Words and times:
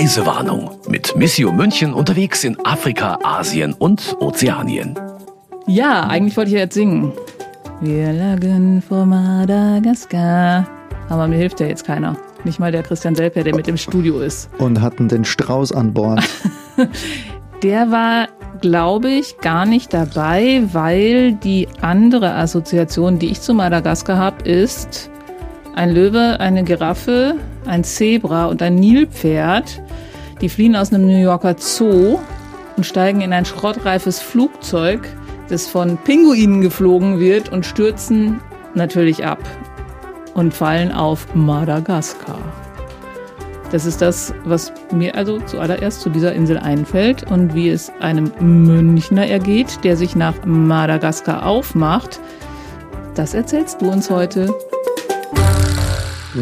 Reisewarnung 0.00 0.70
mit 0.88 1.14
Missio 1.14 1.52
München 1.52 1.92
unterwegs 1.92 2.42
in 2.42 2.56
Afrika, 2.64 3.18
Asien 3.22 3.74
und 3.74 4.16
Ozeanien. 4.18 4.98
Ja, 5.66 6.06
eigentlich 6.06 6.38
wollte 6.38 6.48
ich 6.48 6.54
ja 6.54 6.60
jetzt 6.60 6.72
singen. 6.72 7.12
Wir 7.82 8.10
lagen 8.14 8.80
vor 8.80 9.04
Madagaskar. 9.04 10.66
Aber 11.10 11.28
mir 11.28 11.36
hilft 11.36 11.60
ja 11.60 11.66
jetzt 11.66 11.84
keiner. 11.84 12.16
Nicht 12.44 12.58
mal 12.58 12.72
der 12.72 12.82
Christian 12.82 13.14
Selper, 13.14 13.44
der 13.44 13.54
mit 13.54 13.68
im 13.68 13.76
Studio 13.76 14.20
ist. 14.20 14.48
Und 14.56 14.80
hatten 14.80 15.06
den 15.08 15.26
Strauß 15.26 15.72
an 15.72 15.92
Bord. 15.92 16.26
der 17.62 17.90
war, 17.90 18.28
glaube 18.62 19.10
ich, 19.10 19.36
gar 19.36 19.66
nicht 19.66 19.92
dabei, 19.92 20.62
weil 20.72 21.34
die 21.34 21.68
andere 21.82 22.36
Assoziation, 22.36 23.18
die 23.18 23.26
ich 23.26 23.42
zu 23.42 23.52
Madagaskar 23.52 24.16
habe, 24.16 24.48
ist 24.48 25.10
ein 25.74 25.90
Löwe, 25.90 26.40
eine 26.40 26.64
Giraffe, 26.64 27.34
ein 27.66 27.84
Zebra 27.84 28.46
und 28.46 28.62
ein 28.62 28.76
Nilpferd. 28.76 29.82
Die 30.40 30.48
fliehen 30.48 30.74
aus 30.74 30.92
einem 30.92 31.06
New 31.06 31.20
Yorker 31.20 31.56
Zoo 31.58 32.18
und 32.76 32.84
steigen 32.84 33.20
in 33.20 33.32
ein 33.32 33.44
schrottreifes 33.44 34.20
Flugzeug, 34.20 35.06
das 35.48 35.66
von 35.66 35.98
Pinguinen 35.98 36.62
geflogen 36.62 37.18
wird 37.18 37.50
und 37.50 37.66
stürzen 37.66 38.40
natürlich 38.74 39.26
ab 39.26 39.40
und 40.34 40.54
fallen 40.54 40.92
auf 40.92 41.34
Madagaskar. 41.34 42.40
Das 43.70 43.84
ist 43.84 44.00
das, 44.00 44.34
was 44.44 44.72
mir 44.90 45.14
also 45.14 45.38
zuallererst 45.40 46.00
zu 46.00 46.10
dieser 46.10 46.32
Insel 46.32 46.58
einfällt 46.58 47.30
und 47.30 47.54
wie 47.54 47.68
es 47.68 47.92
einem 48.00 48.32
Münchner 48.40 49.26
ergeht, 49.26 49.84
der 49.84 49.96
sich 49.96 50.16
nach 50.16 50.34
Madagaskar 50.44 51.46
aufmacht. 51.46 52.18
Das 53.14 53.34
erzählst 53.34 53.82
du 53.82 53.90
uns 53.90 54.10
heute. 54.10 54.52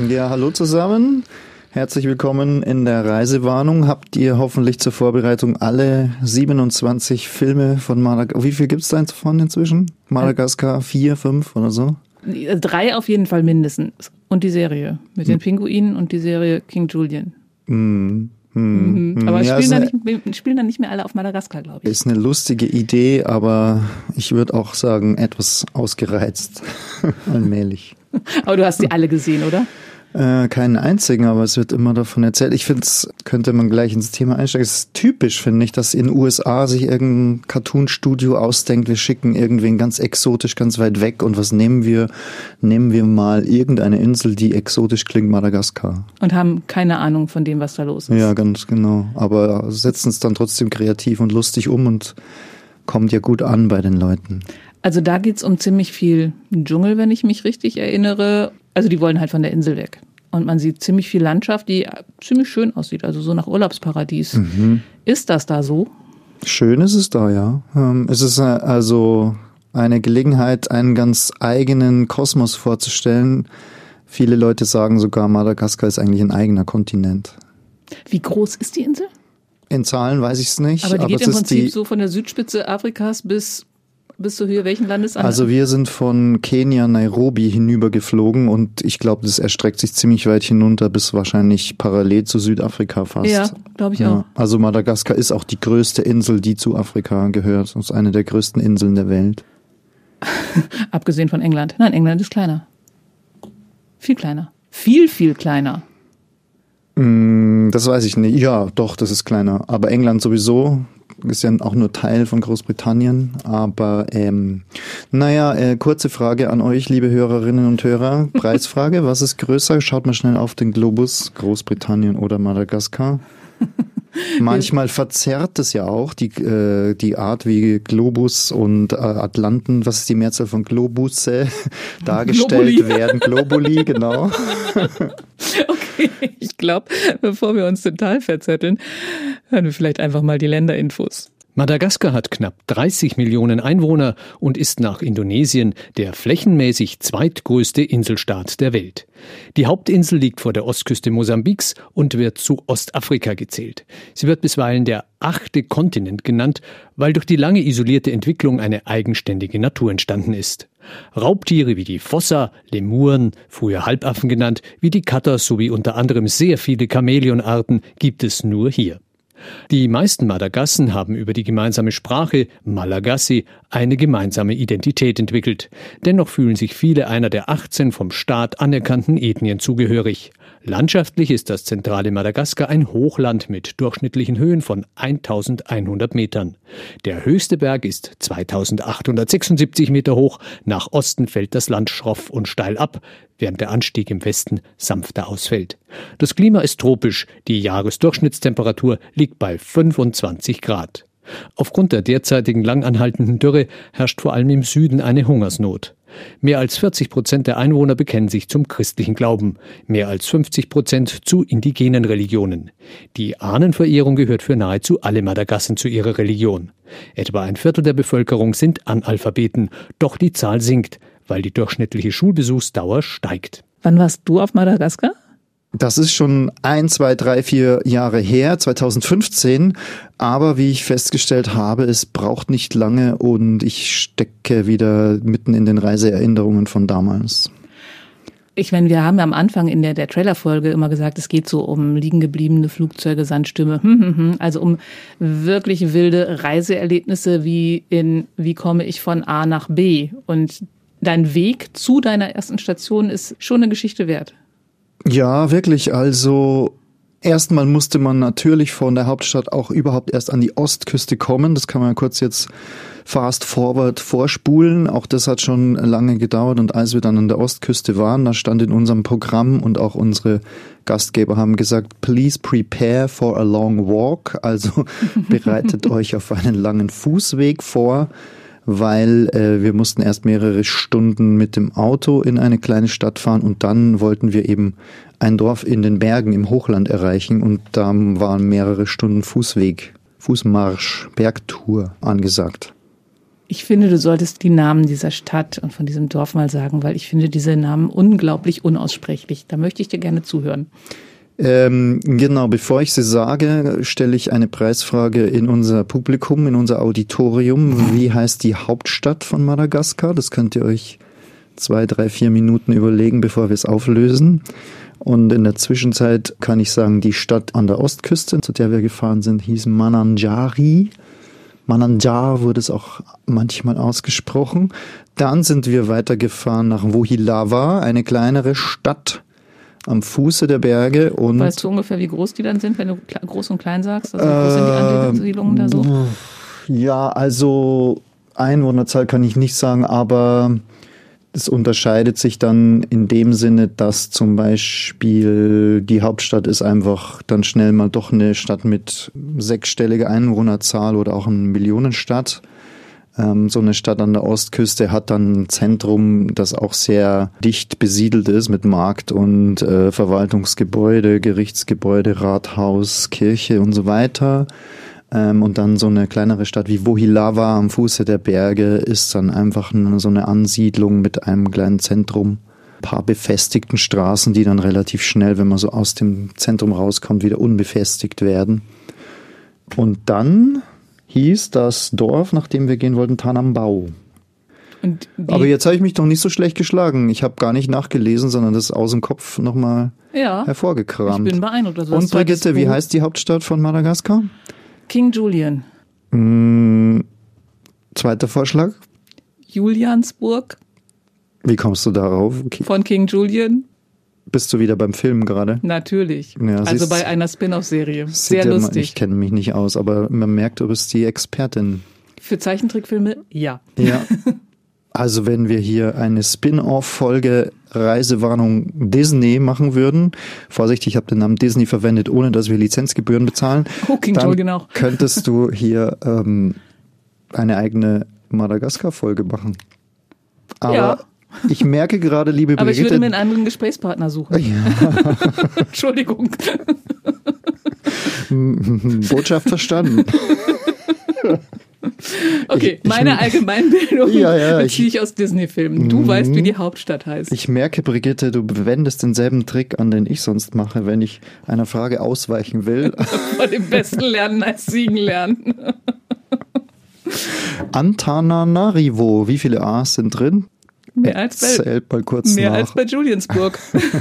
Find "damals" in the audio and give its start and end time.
236.87-237.51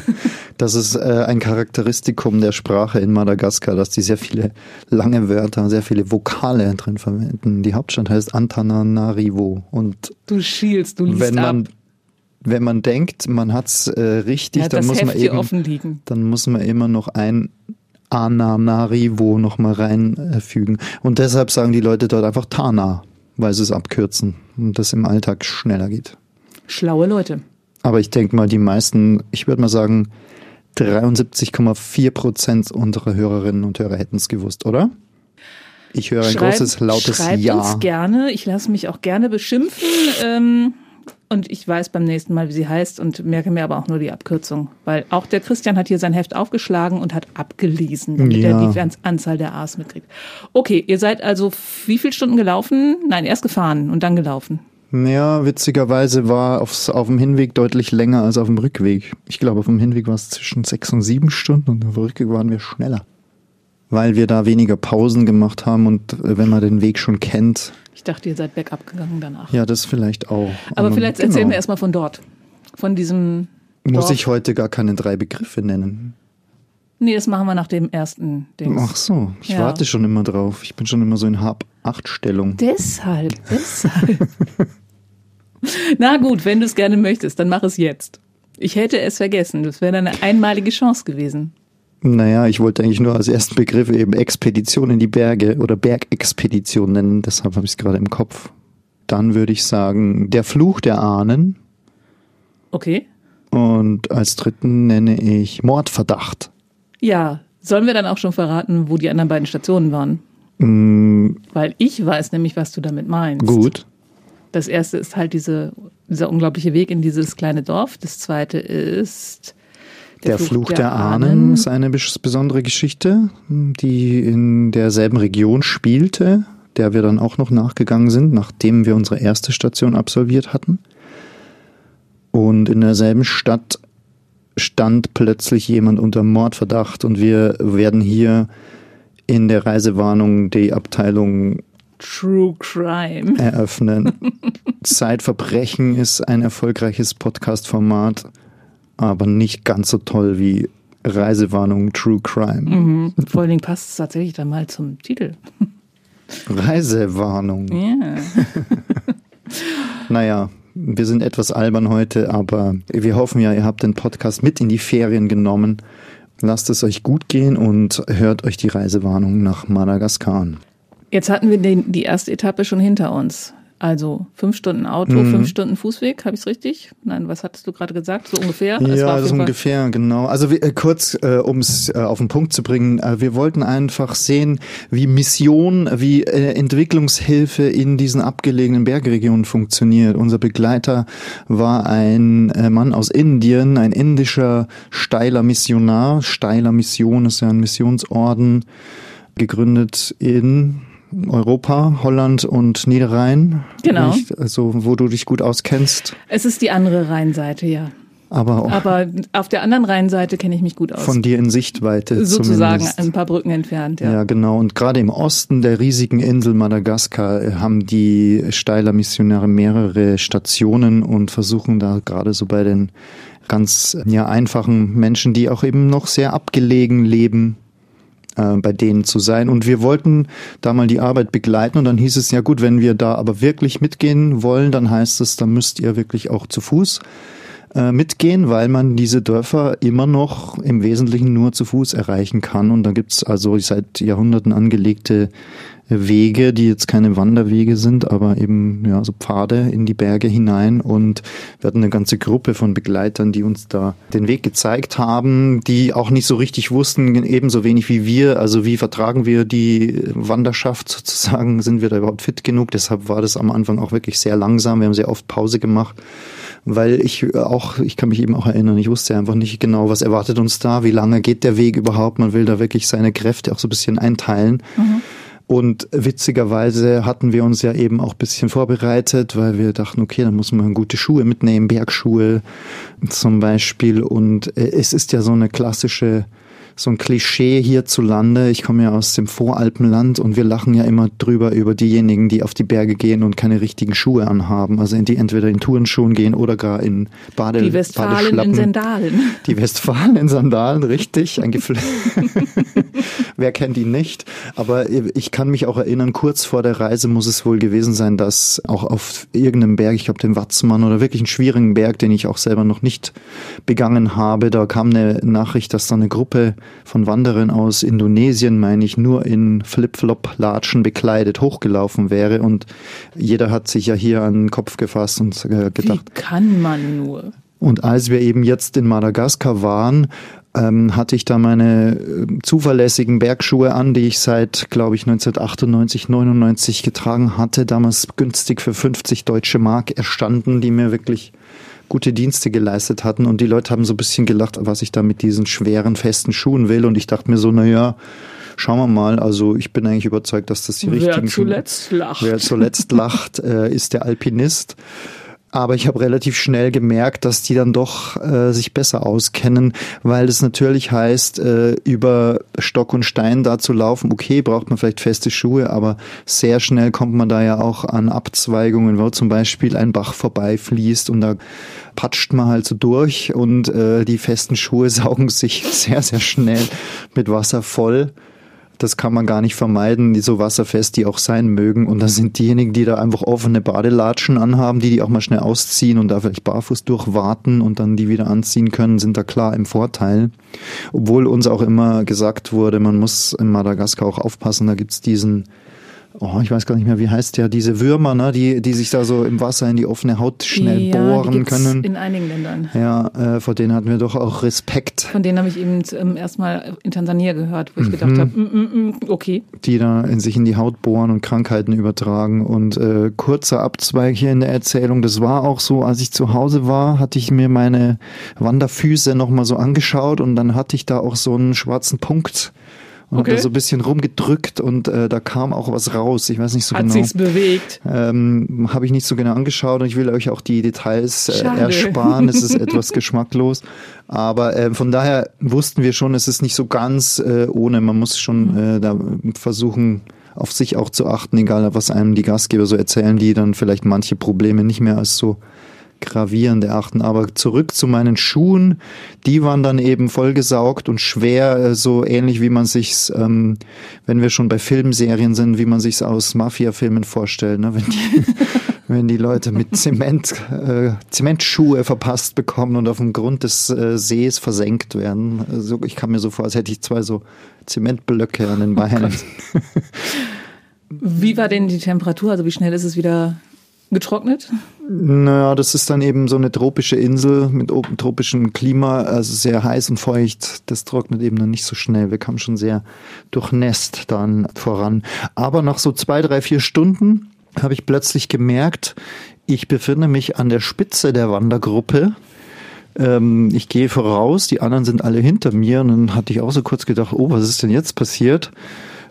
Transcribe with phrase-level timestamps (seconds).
[0.58, 4.52] das ist äh, ein Charakteristikum der Sprache in Madagaskar, dass die sehr viele
[4.90, 7.64] lange Wörter, sehr viele Vokale drin verwenden.
[7.64, 9.64] Die Hauptstadt heißt Antananarivo.
[9.72, 11.74] Und du schielst, du liest wenn man, ab.
[12.42, 16.02] Wenn man denkt, man hat's äh, richtig, ja, dann muss Heft man eben, offen liegen.
[16.06, 17.50] dann muss man immer noch ein
[18.10, 20.78] Ananarivo noch mal reinfügen.
[21.02, 23.04] Und deshalb sagen die Leute dort einfach Tana,
[23.36, 26.18] weil sie es abkürzen und das im Alltag schneller geht.
[26.68, 27.42] Schlaue Leute.
[27.84, 30.10] Aber ich denke mal, die meisten, ich würde mal sagen,
[30.78, 34.92] 73,4 Prozent unserer Hörerinnen und Hörer hätten es gewusst, oder?
[35.94, 37.56] Ich höre ein Schreib, großes, lautes schreibt Ja.
[37.56, 38.32] Uns gerne.
[38.32, 39.88] Ich lasse mich auch gerne beschimpfen.
[40.24, 40.74] Ähm,
[41.30, 44.00] und ich weiß beim nächsten Mal, wie sie heißt und merke mir aber auch nur
[44.00, 44.70] die Abkürzung.
[44.86, 48.58] Weil auch der Christian hat hier sein Heft aufgeschlagen und hat abgelesen, damit ja.
[48.60, 50.08] er die Anzahl der A's mitkriegt.
[50.54, 51.52] Okay, ihr seid also
[51.86, 52.98] wie viele Stunden gelaufen?
[53.10, 54.60] Nein, erst gefahren und dann gelaufen.
[54.92, 59.14] Ja, witzigerweise war aufs, auf dem Hinweg deutlich länger als auf dem Rückweg.
[59.28, 62.04] Ich glaube, auf dem Hinweg war es zwischen sechs und sieben Stunden und auf dem
[62.04, 63.06] Rückweg waren wir schneller.
[63.90, 67.74] Weil wir da weniger Pausen gemacht haben und äh, wenn man den Weg schon kennt.
[67.96, 69.52] Ich dachte, ihr seid bergab gegangen danach.
[69.52, 70.50] Ja, das vielleicht auch.
[70.72, 71.30] Aber, Aber vielleicht genau.
[71.30, 72.22] erzählen wir erstmal von dort.
[72.76, 73.48] Von diesem
[73.84, 74.12] Muss Dorf.
[74.12, 76.14] ich heute gar keine drei Begriffe nennen?
[77.00, 78.78] Nee, das machen wir nach dem ersten Ding.
[78.80, 79.60] Ach so, ich Ja.
[79.60, 80.64] warte schon immer drauf.
[80.64, 81.42] Ich bin schon immer so in
[81.88, 82.58] Hab-Acht-Stellung.
[82.58, 84.28] Deshalb, deshalb.
[85.98, 88.20] Na gut, wenn du es gerne möchtest, dann mach es jetzt.
[88.58, 89.64] Ich hätte es vergessen.
[89.64, 91.54] Das wäre eine einmalige Chance gewesen.
[92.02, 96.92] Naja, ich wollte eigentlich nur als ersten Begriff eben Expedition in die Berge oder Bergexpedition
[96.92, 97.22] nennen.
[97.22, 98.52] Deshalb habe ich es gerade im Kopf.
[99.08, 101.56] Dann würde ich sagen, der Fluch der Ahnen.
[102.72, 103.08] Okay.
[103.50, 106.52] Und als dritten nenne ich Mordverdacht.
[107.00, 110.20] Ja, sollen wir dann auch schon verraten, wo die anderen beiden Stationen waren?
[110.60, 113.46] Mm, Weil ich weiß nämlich, was du damit meinst.
[113.46, 113.86] gut.
[114.52, 115.74] Das erste ist halt diese,
[116.08, 117.98] dieser unglaubliche Weg in dieses kleine Dorf.
[117.98, 119.54] Das zweite ist
[120.24, 126.46] Der, Fluch, der, Ahnen ist eine bes- besondere Geschichte, die in derselben Region spielte,
[126.78, 130.80] der wir dann auch noch nachgegangen sind, nachdem wir unsere erste Station absolviert hatten.
[132.32, 133.80] Und in derselben Stadt
[134.58, 138.48] stand plötzlich jemand unter Mordverdacht und wir werden hier
[139.28, 141.60] in der Reisewarnung die Abteilung
[142.00, 143.38] True Crime.
[143.38, 144.14] eröffnen.
[144.84, 148.30] Zeitverbrechen ist ein erfolgreiches Podcast-Format,
[148.98, 150.70] aber nicht ganz so toll wie
[151.04, 152.62] Reisewarnung True Crime.
[152.62, 153.14] Mhm.
[153.28, 155.34] Vor allen Dingen passt es tatsächlich dann mal zum Titel.
[156.48, 157.68] Reisewarnung.
[157.68, 158.16] Ja.
[160.10, 164.62] Naja, wir sind etwas albern heute, aber wir hoffen ja, ihr habt den Podcast mit
[164.62, 165.78] in die Ferien genommen.
[166.42, 170.58] Lasst es euch gut gehen und hört euch die Reisewarnung nach Madagaskar an.
[171.12, 173.54] Jetzt hatten wir den, die erste Etappe schon hinter uns.
[173.80, 175.32] Also fünf Stunden Auto, Mhm.
[175.32, 176.92] fünf Stunden Fußweg, habe ich es richtig?
[177.04, 178.28] Nein, was hattest du gerade gesagt?
[178.28, 178.82] So ungefähr?
[178.82, 180.26] Ja, das Fall- ungefähr, genau.
[180.26, 183.36] Also wir, äh, kurz, äh, um es äh, auf den Punkt zu bringen, äh, wir
[183.36, 190.16] wollten einfach sehen, wie Mission, wie äh, Entwicklungshilfe in diesen abgelegenen Bergregionen funktioniert.
[190.18, 191.06] Unser Begleiter
[191.48, 196.24] war ein Mann aus Indien, ein indischer steiler Missionar.
[196.24, 198.66] Steiler Mission ist ja ein Missionsorden,
[199.36, 200.82] gegründet in
[201.28, 203.64] Europa, Holland und Niederrhein.
[203.84, 204.14] Genau.
[204.14, 204.38] Nicht?
[204.38, 206.16] Also, wo du dich gut auskennst.
[206.28, 207.90] Es ist die andere Rheinseite, ja.
[208.30, 211.02] Aber auch Aber auf der anderen Rheinseite kenne ich mich gut aus.
[211.02, 213.00] von dir in Sichtweite Sozusagen zumindest.
[213.00, 214.12] ein paar Brücken entfernt, ja.
[214.12, 214.58] Ja, genau.
[214.60, 221.04] Und gerade im Osten der riesigen Insel Madagaskar äh, haben die Steiler Missionare mehrere Stationen
[221.04, 222.92] und versuchen da gerade so bei den
[223.48, 227.56] ganz ja, einfachen Menschen, die auch eben noch sehr abgelegen leben,
[228.38, 229.50] äh, bei denen zu sein.
[229.50, 230.28] Und wir wollten
[230.62, 233.42] da mal die Arbeit begleiten und dann hieß es ja gut, wenn wir da aber
[233.42, 237.02] wirklich mitgehen wollen, dann heißt es, dann müsst ihr wirklich auch zu Fuß
[237.76, 242.72] äh, mitgehen, weil man diese Dörfer immer noch im Wesentlichen nur zu Fuß erreichen kann.
[242.72, 245.30] Und da gibt's also seit Jahrhunderten angelegte
[245.90, 250.82] Wege, die jetzt keine Wanderwege sind, aber eben ja so Pfade in die Berge hinein.
[250.82, 251.22] Und
[251.60, 255.94] wir hatten eine ganze Gruppe von Begleitern, die uns da den Weg gezeigt haben, die
[255.94, 258.40] auch nicht so richtig wussten, ebenso wenig wie wir.
[258.40, 261.62] Also wie vertragen wir die Wanderschaft sozusagen?
[261.62, 262.72] Sind wir da überhaupt fit genug?
[262.72, 264.80] Deshalb war das am Anfang auch wirklich sehr langsam.
[264.80, 265.96] Wir haben sehr oft Pause gemacht
[266.70, 270.02] weil ich auch, ich kann mich eben auch erinnern, ich wusste einfach nicht genau, was
[270.02, 272.20] erwartet uns da, wie lange geht der Weg überhaupt.
[272.20, 274.62] Man will da wirklich seine Kräfte auch so ein bisschen einteilen.
[275.48, 280.24] Und witzigerweise hatten wir uns ja eben auch ein bisschen vorbereitet, weil wir dachten, okay,
[280.24, 282.42] dann muss man gute Schuhe mitnehmen, Bergschuhe
[283.08, 284.04] zum Beispiel.
[284.04, 286.26] Und äh, es ist ja so eine klassische
[286.80, 288.50] so ein Klischee hierzulande.
[288.50, 292.44] Ich komme ja aus dem Voralpenland und wir lachen ja immer drüber über diejenigen, die
[292.44, 294.80] auf die Berge gehen und keine richtigen Schuhe anhaben.
[294.80, 298.50] Also die entweder in Turnschuhen gehen oder gar in Bade Die Westfalen Badeschlappen.
[298.52, 299.22] in Sandalen.
[299.48, 301.42] Die Westfalen in Sandalen, richtig.
[301.44, 301.76] Ein Gefl
[303.38, 304.26] Wer kennt ihn nicht?
[304.56, 308.18] Aber ich kann mich auch erinnern, kurz vor der Reise muss es wohl gewesen sein,
[308.18, 312.12] dass auch auf irgendeinem Berg, ich glaube den Watzmann oder wirklich einen schwierigen Berg, den
[312.12, 313.14] ich auch selber noch nicht
[313.66, 318.86] begangen habe, da kam eine Nachricht, dass da eine Gruppe von Wanderern aus Indonesien, meine
[318.86, 322.66] ich, nur in Flip-Flop-Latschen bekleidet hochgelaufen wäre und
[323.16, 326.98] jeder hat sich ja hier an den Kopf gefasst und äh, Wie gedacht, kann man
[326.98, 327.32] nur?
[327.60, 330.08] und als wir eben jetzt in Madagaskar waren,
[330.58, 336.10] ähm, hatte ich da meine äh, zuverlässigen Bergschuhe an, die ich seit, glaube ich, 1998,
[336.10, 341.32] 99 getragen hatte, damals günstig für 50 deutsche Mark erstanden, die mir wirklich
[341.90, 343.26] gute Dienste geleistet hatten.
[343.26, 346.34] Und die Leute haben so ein bisschen gelacht, was ich da mit diesen schweren, festen
[346.34, 346.86] Schuhen will.
[346.86, 347.96] Und ich dachte mir so, na ja,
[348.58, 349.20] schauen wir mal.
[349.20, 352.24] Also ich bin eigentlich überzeugt, dass das die Wer richtigen Schuhe zuletzt lacht.
[352.24, 354.76] Wer zuletzt lacht, äh, ist der Alpinist.
[355.58, 359.74] Aber ich habe relativ schnell gemerkt, dass die dann doch äh, sich besser auskennen,
[360.04, 364.78] weil das natürlich heißt, äh, über Stock und Stein da zu laufen, okay, braucht man
[364.78, 365.98] vielleicht feste Schuhe, aber
[366.28, 371.10] sehr schnell kommt man da ja auch an Abzweigungen, wo zum Beispiel ein Bach vorbeifließt
[371.10, 371.38] und da
[371.96, 376.62] patscht man halt so durch und äh, die festen Schuhe saugen sich sehr, sehr schnell
[377.16, 378.14] mit Wasser voll.
[378.78, 381.88] Das kann man gar nicht vermeiden, die so wasserfest die auch sein mögen.
[381.88, 385.40] Und da sind diejenigen, die da einfach offene Badelatschen anhaben, die die auch mal schnell
[385.40, 389.56] ausziehen und da vielleicht barfuß durchwarten und dann die wieder anziehen können, sind da klar
[389.56, 390.32] im Vorteil.
[390.94, 395.46] Obwohl uns auch immer gesagt wurde, man muss in Madagaskar auch aufpassen, da gibt's diesen
[396.20, 398.90] oh, ich weiß gar nicht mehr, wie heißt der, diese Würmer, ne, die, die sich
[398.90, 401.84] da so im Wasser in die offene Haut schnell ja, bohren können.
[401.84, 402.70] In einigen Ländern.
[402.74, 405.02] Ja, äh, vor denen hatten wir doch auch Respekt.
[405.02, 407.92] Von denen habe ich eben ähm, erstmal in Tansania gehört, wo ich mhm.
[407.92, 409.44] gedacht habe, mm, mm, mm, okay.
[409.66, 412.46] Die da in sich in die Haut bohren und Krankheiten übertragen.
[412.46, 416.34] Und äh, kurzer Abzweig hier in der Erzählung, das war auch so, als ich zu
[416.34, 418.00] Hause war, hatte ich mir meine
[418.40, 422.54] Wanderfüße nochmal so angeschaut und dann hatte ich da auch so einen schwarzen Punkt
[423.10, 423.38] und okay.
[423.38, 426.30] so ein bisschen rumgedrückt und äh, da kam auch was raus.
[426.30, 426.96] Ich weiß nicht so Hat genau.
[426.96, 427.80] Hat sich's bewegt?
[427.88, 431.46] Ähm, habe ich nicht so genau angeschaut und ich will euch auch die Details äh,
[431.46, 432.28] ersparen.
[432.28, 433.62] es ist etwas geschmacklos.
[434.10, 437.80] Aber äh, von daher wussten wir schon, es ist nicht so ganz äh, ohne.
[437.80, 438.76] Man muss schon mhm.
[438.76, 438.98] äh, da
[439.36, 440.02] versuchen,
[440.36, 443.86] auf sich auch zu achten, egal was einem die Gastgeber so erzählen, die dann vielleicht
[443.86, 445.38] manche Probleme nicht mehr als so
[446.02, 447.02] gravierend erachten.
[447.02, 448.80] Aber zurück zu meinen Schuhen,
[449.26, 453.58] die waren dann eben vollgesaugt und schwer, äh, so ähnlich wie man sich's, ähm,
[454.06, 457.74] wenn wir schon bei Filmserien sind, wie man sich's aus Mafia-Filmen vorstellt, ne?
[457.76, 458.24] wenn, die,
[458.88, 463.98] wenn die Leute mit Zement, äh, Zementschuhe verpasst bekommen und auf dem Grund des äh,
[463.98, 465.46] Sees versenkt werden.
[465.52, 467.24] Also ich kam mir so vor, als hätte ich zwei so
[467.66, 469.14] Zementblöcke an den Beinen.
[469.54, 469.60] Oh
[470.90, 472.32] wie war denn die Temperatur?
[472.32, 473.36] Also wie schnell ist es wieder
[473.92, 474.50] getrocknet?
[474.90, 479.90] Naja, das ist dann eben so eine tropische Insel mit tropischem Klima, also sehr heiß
[479.90, 480.70] und feucht.
[480.72, 482.10] Das trocknet eben dann nicht so schnell.
[482.10, 482.84] Wir kamen schon sehr
[483.32, 485.04] durchnässt dann voran.
[485.36, 488.96] Aber nach so zwei, drei, vier Stunden habe ich plötzlich gemerkt,
[489.46, 492.14] ich befinde mich an der Spitze der Wandergruppe.
[492.98, 495.82] Ähm, ich gehe voraus, die anderen sind alle hinter mir.
[495.82, 498.52] Und dann hatte ich auch so kurz gedacht, oh, was ist denn jetzt passiert?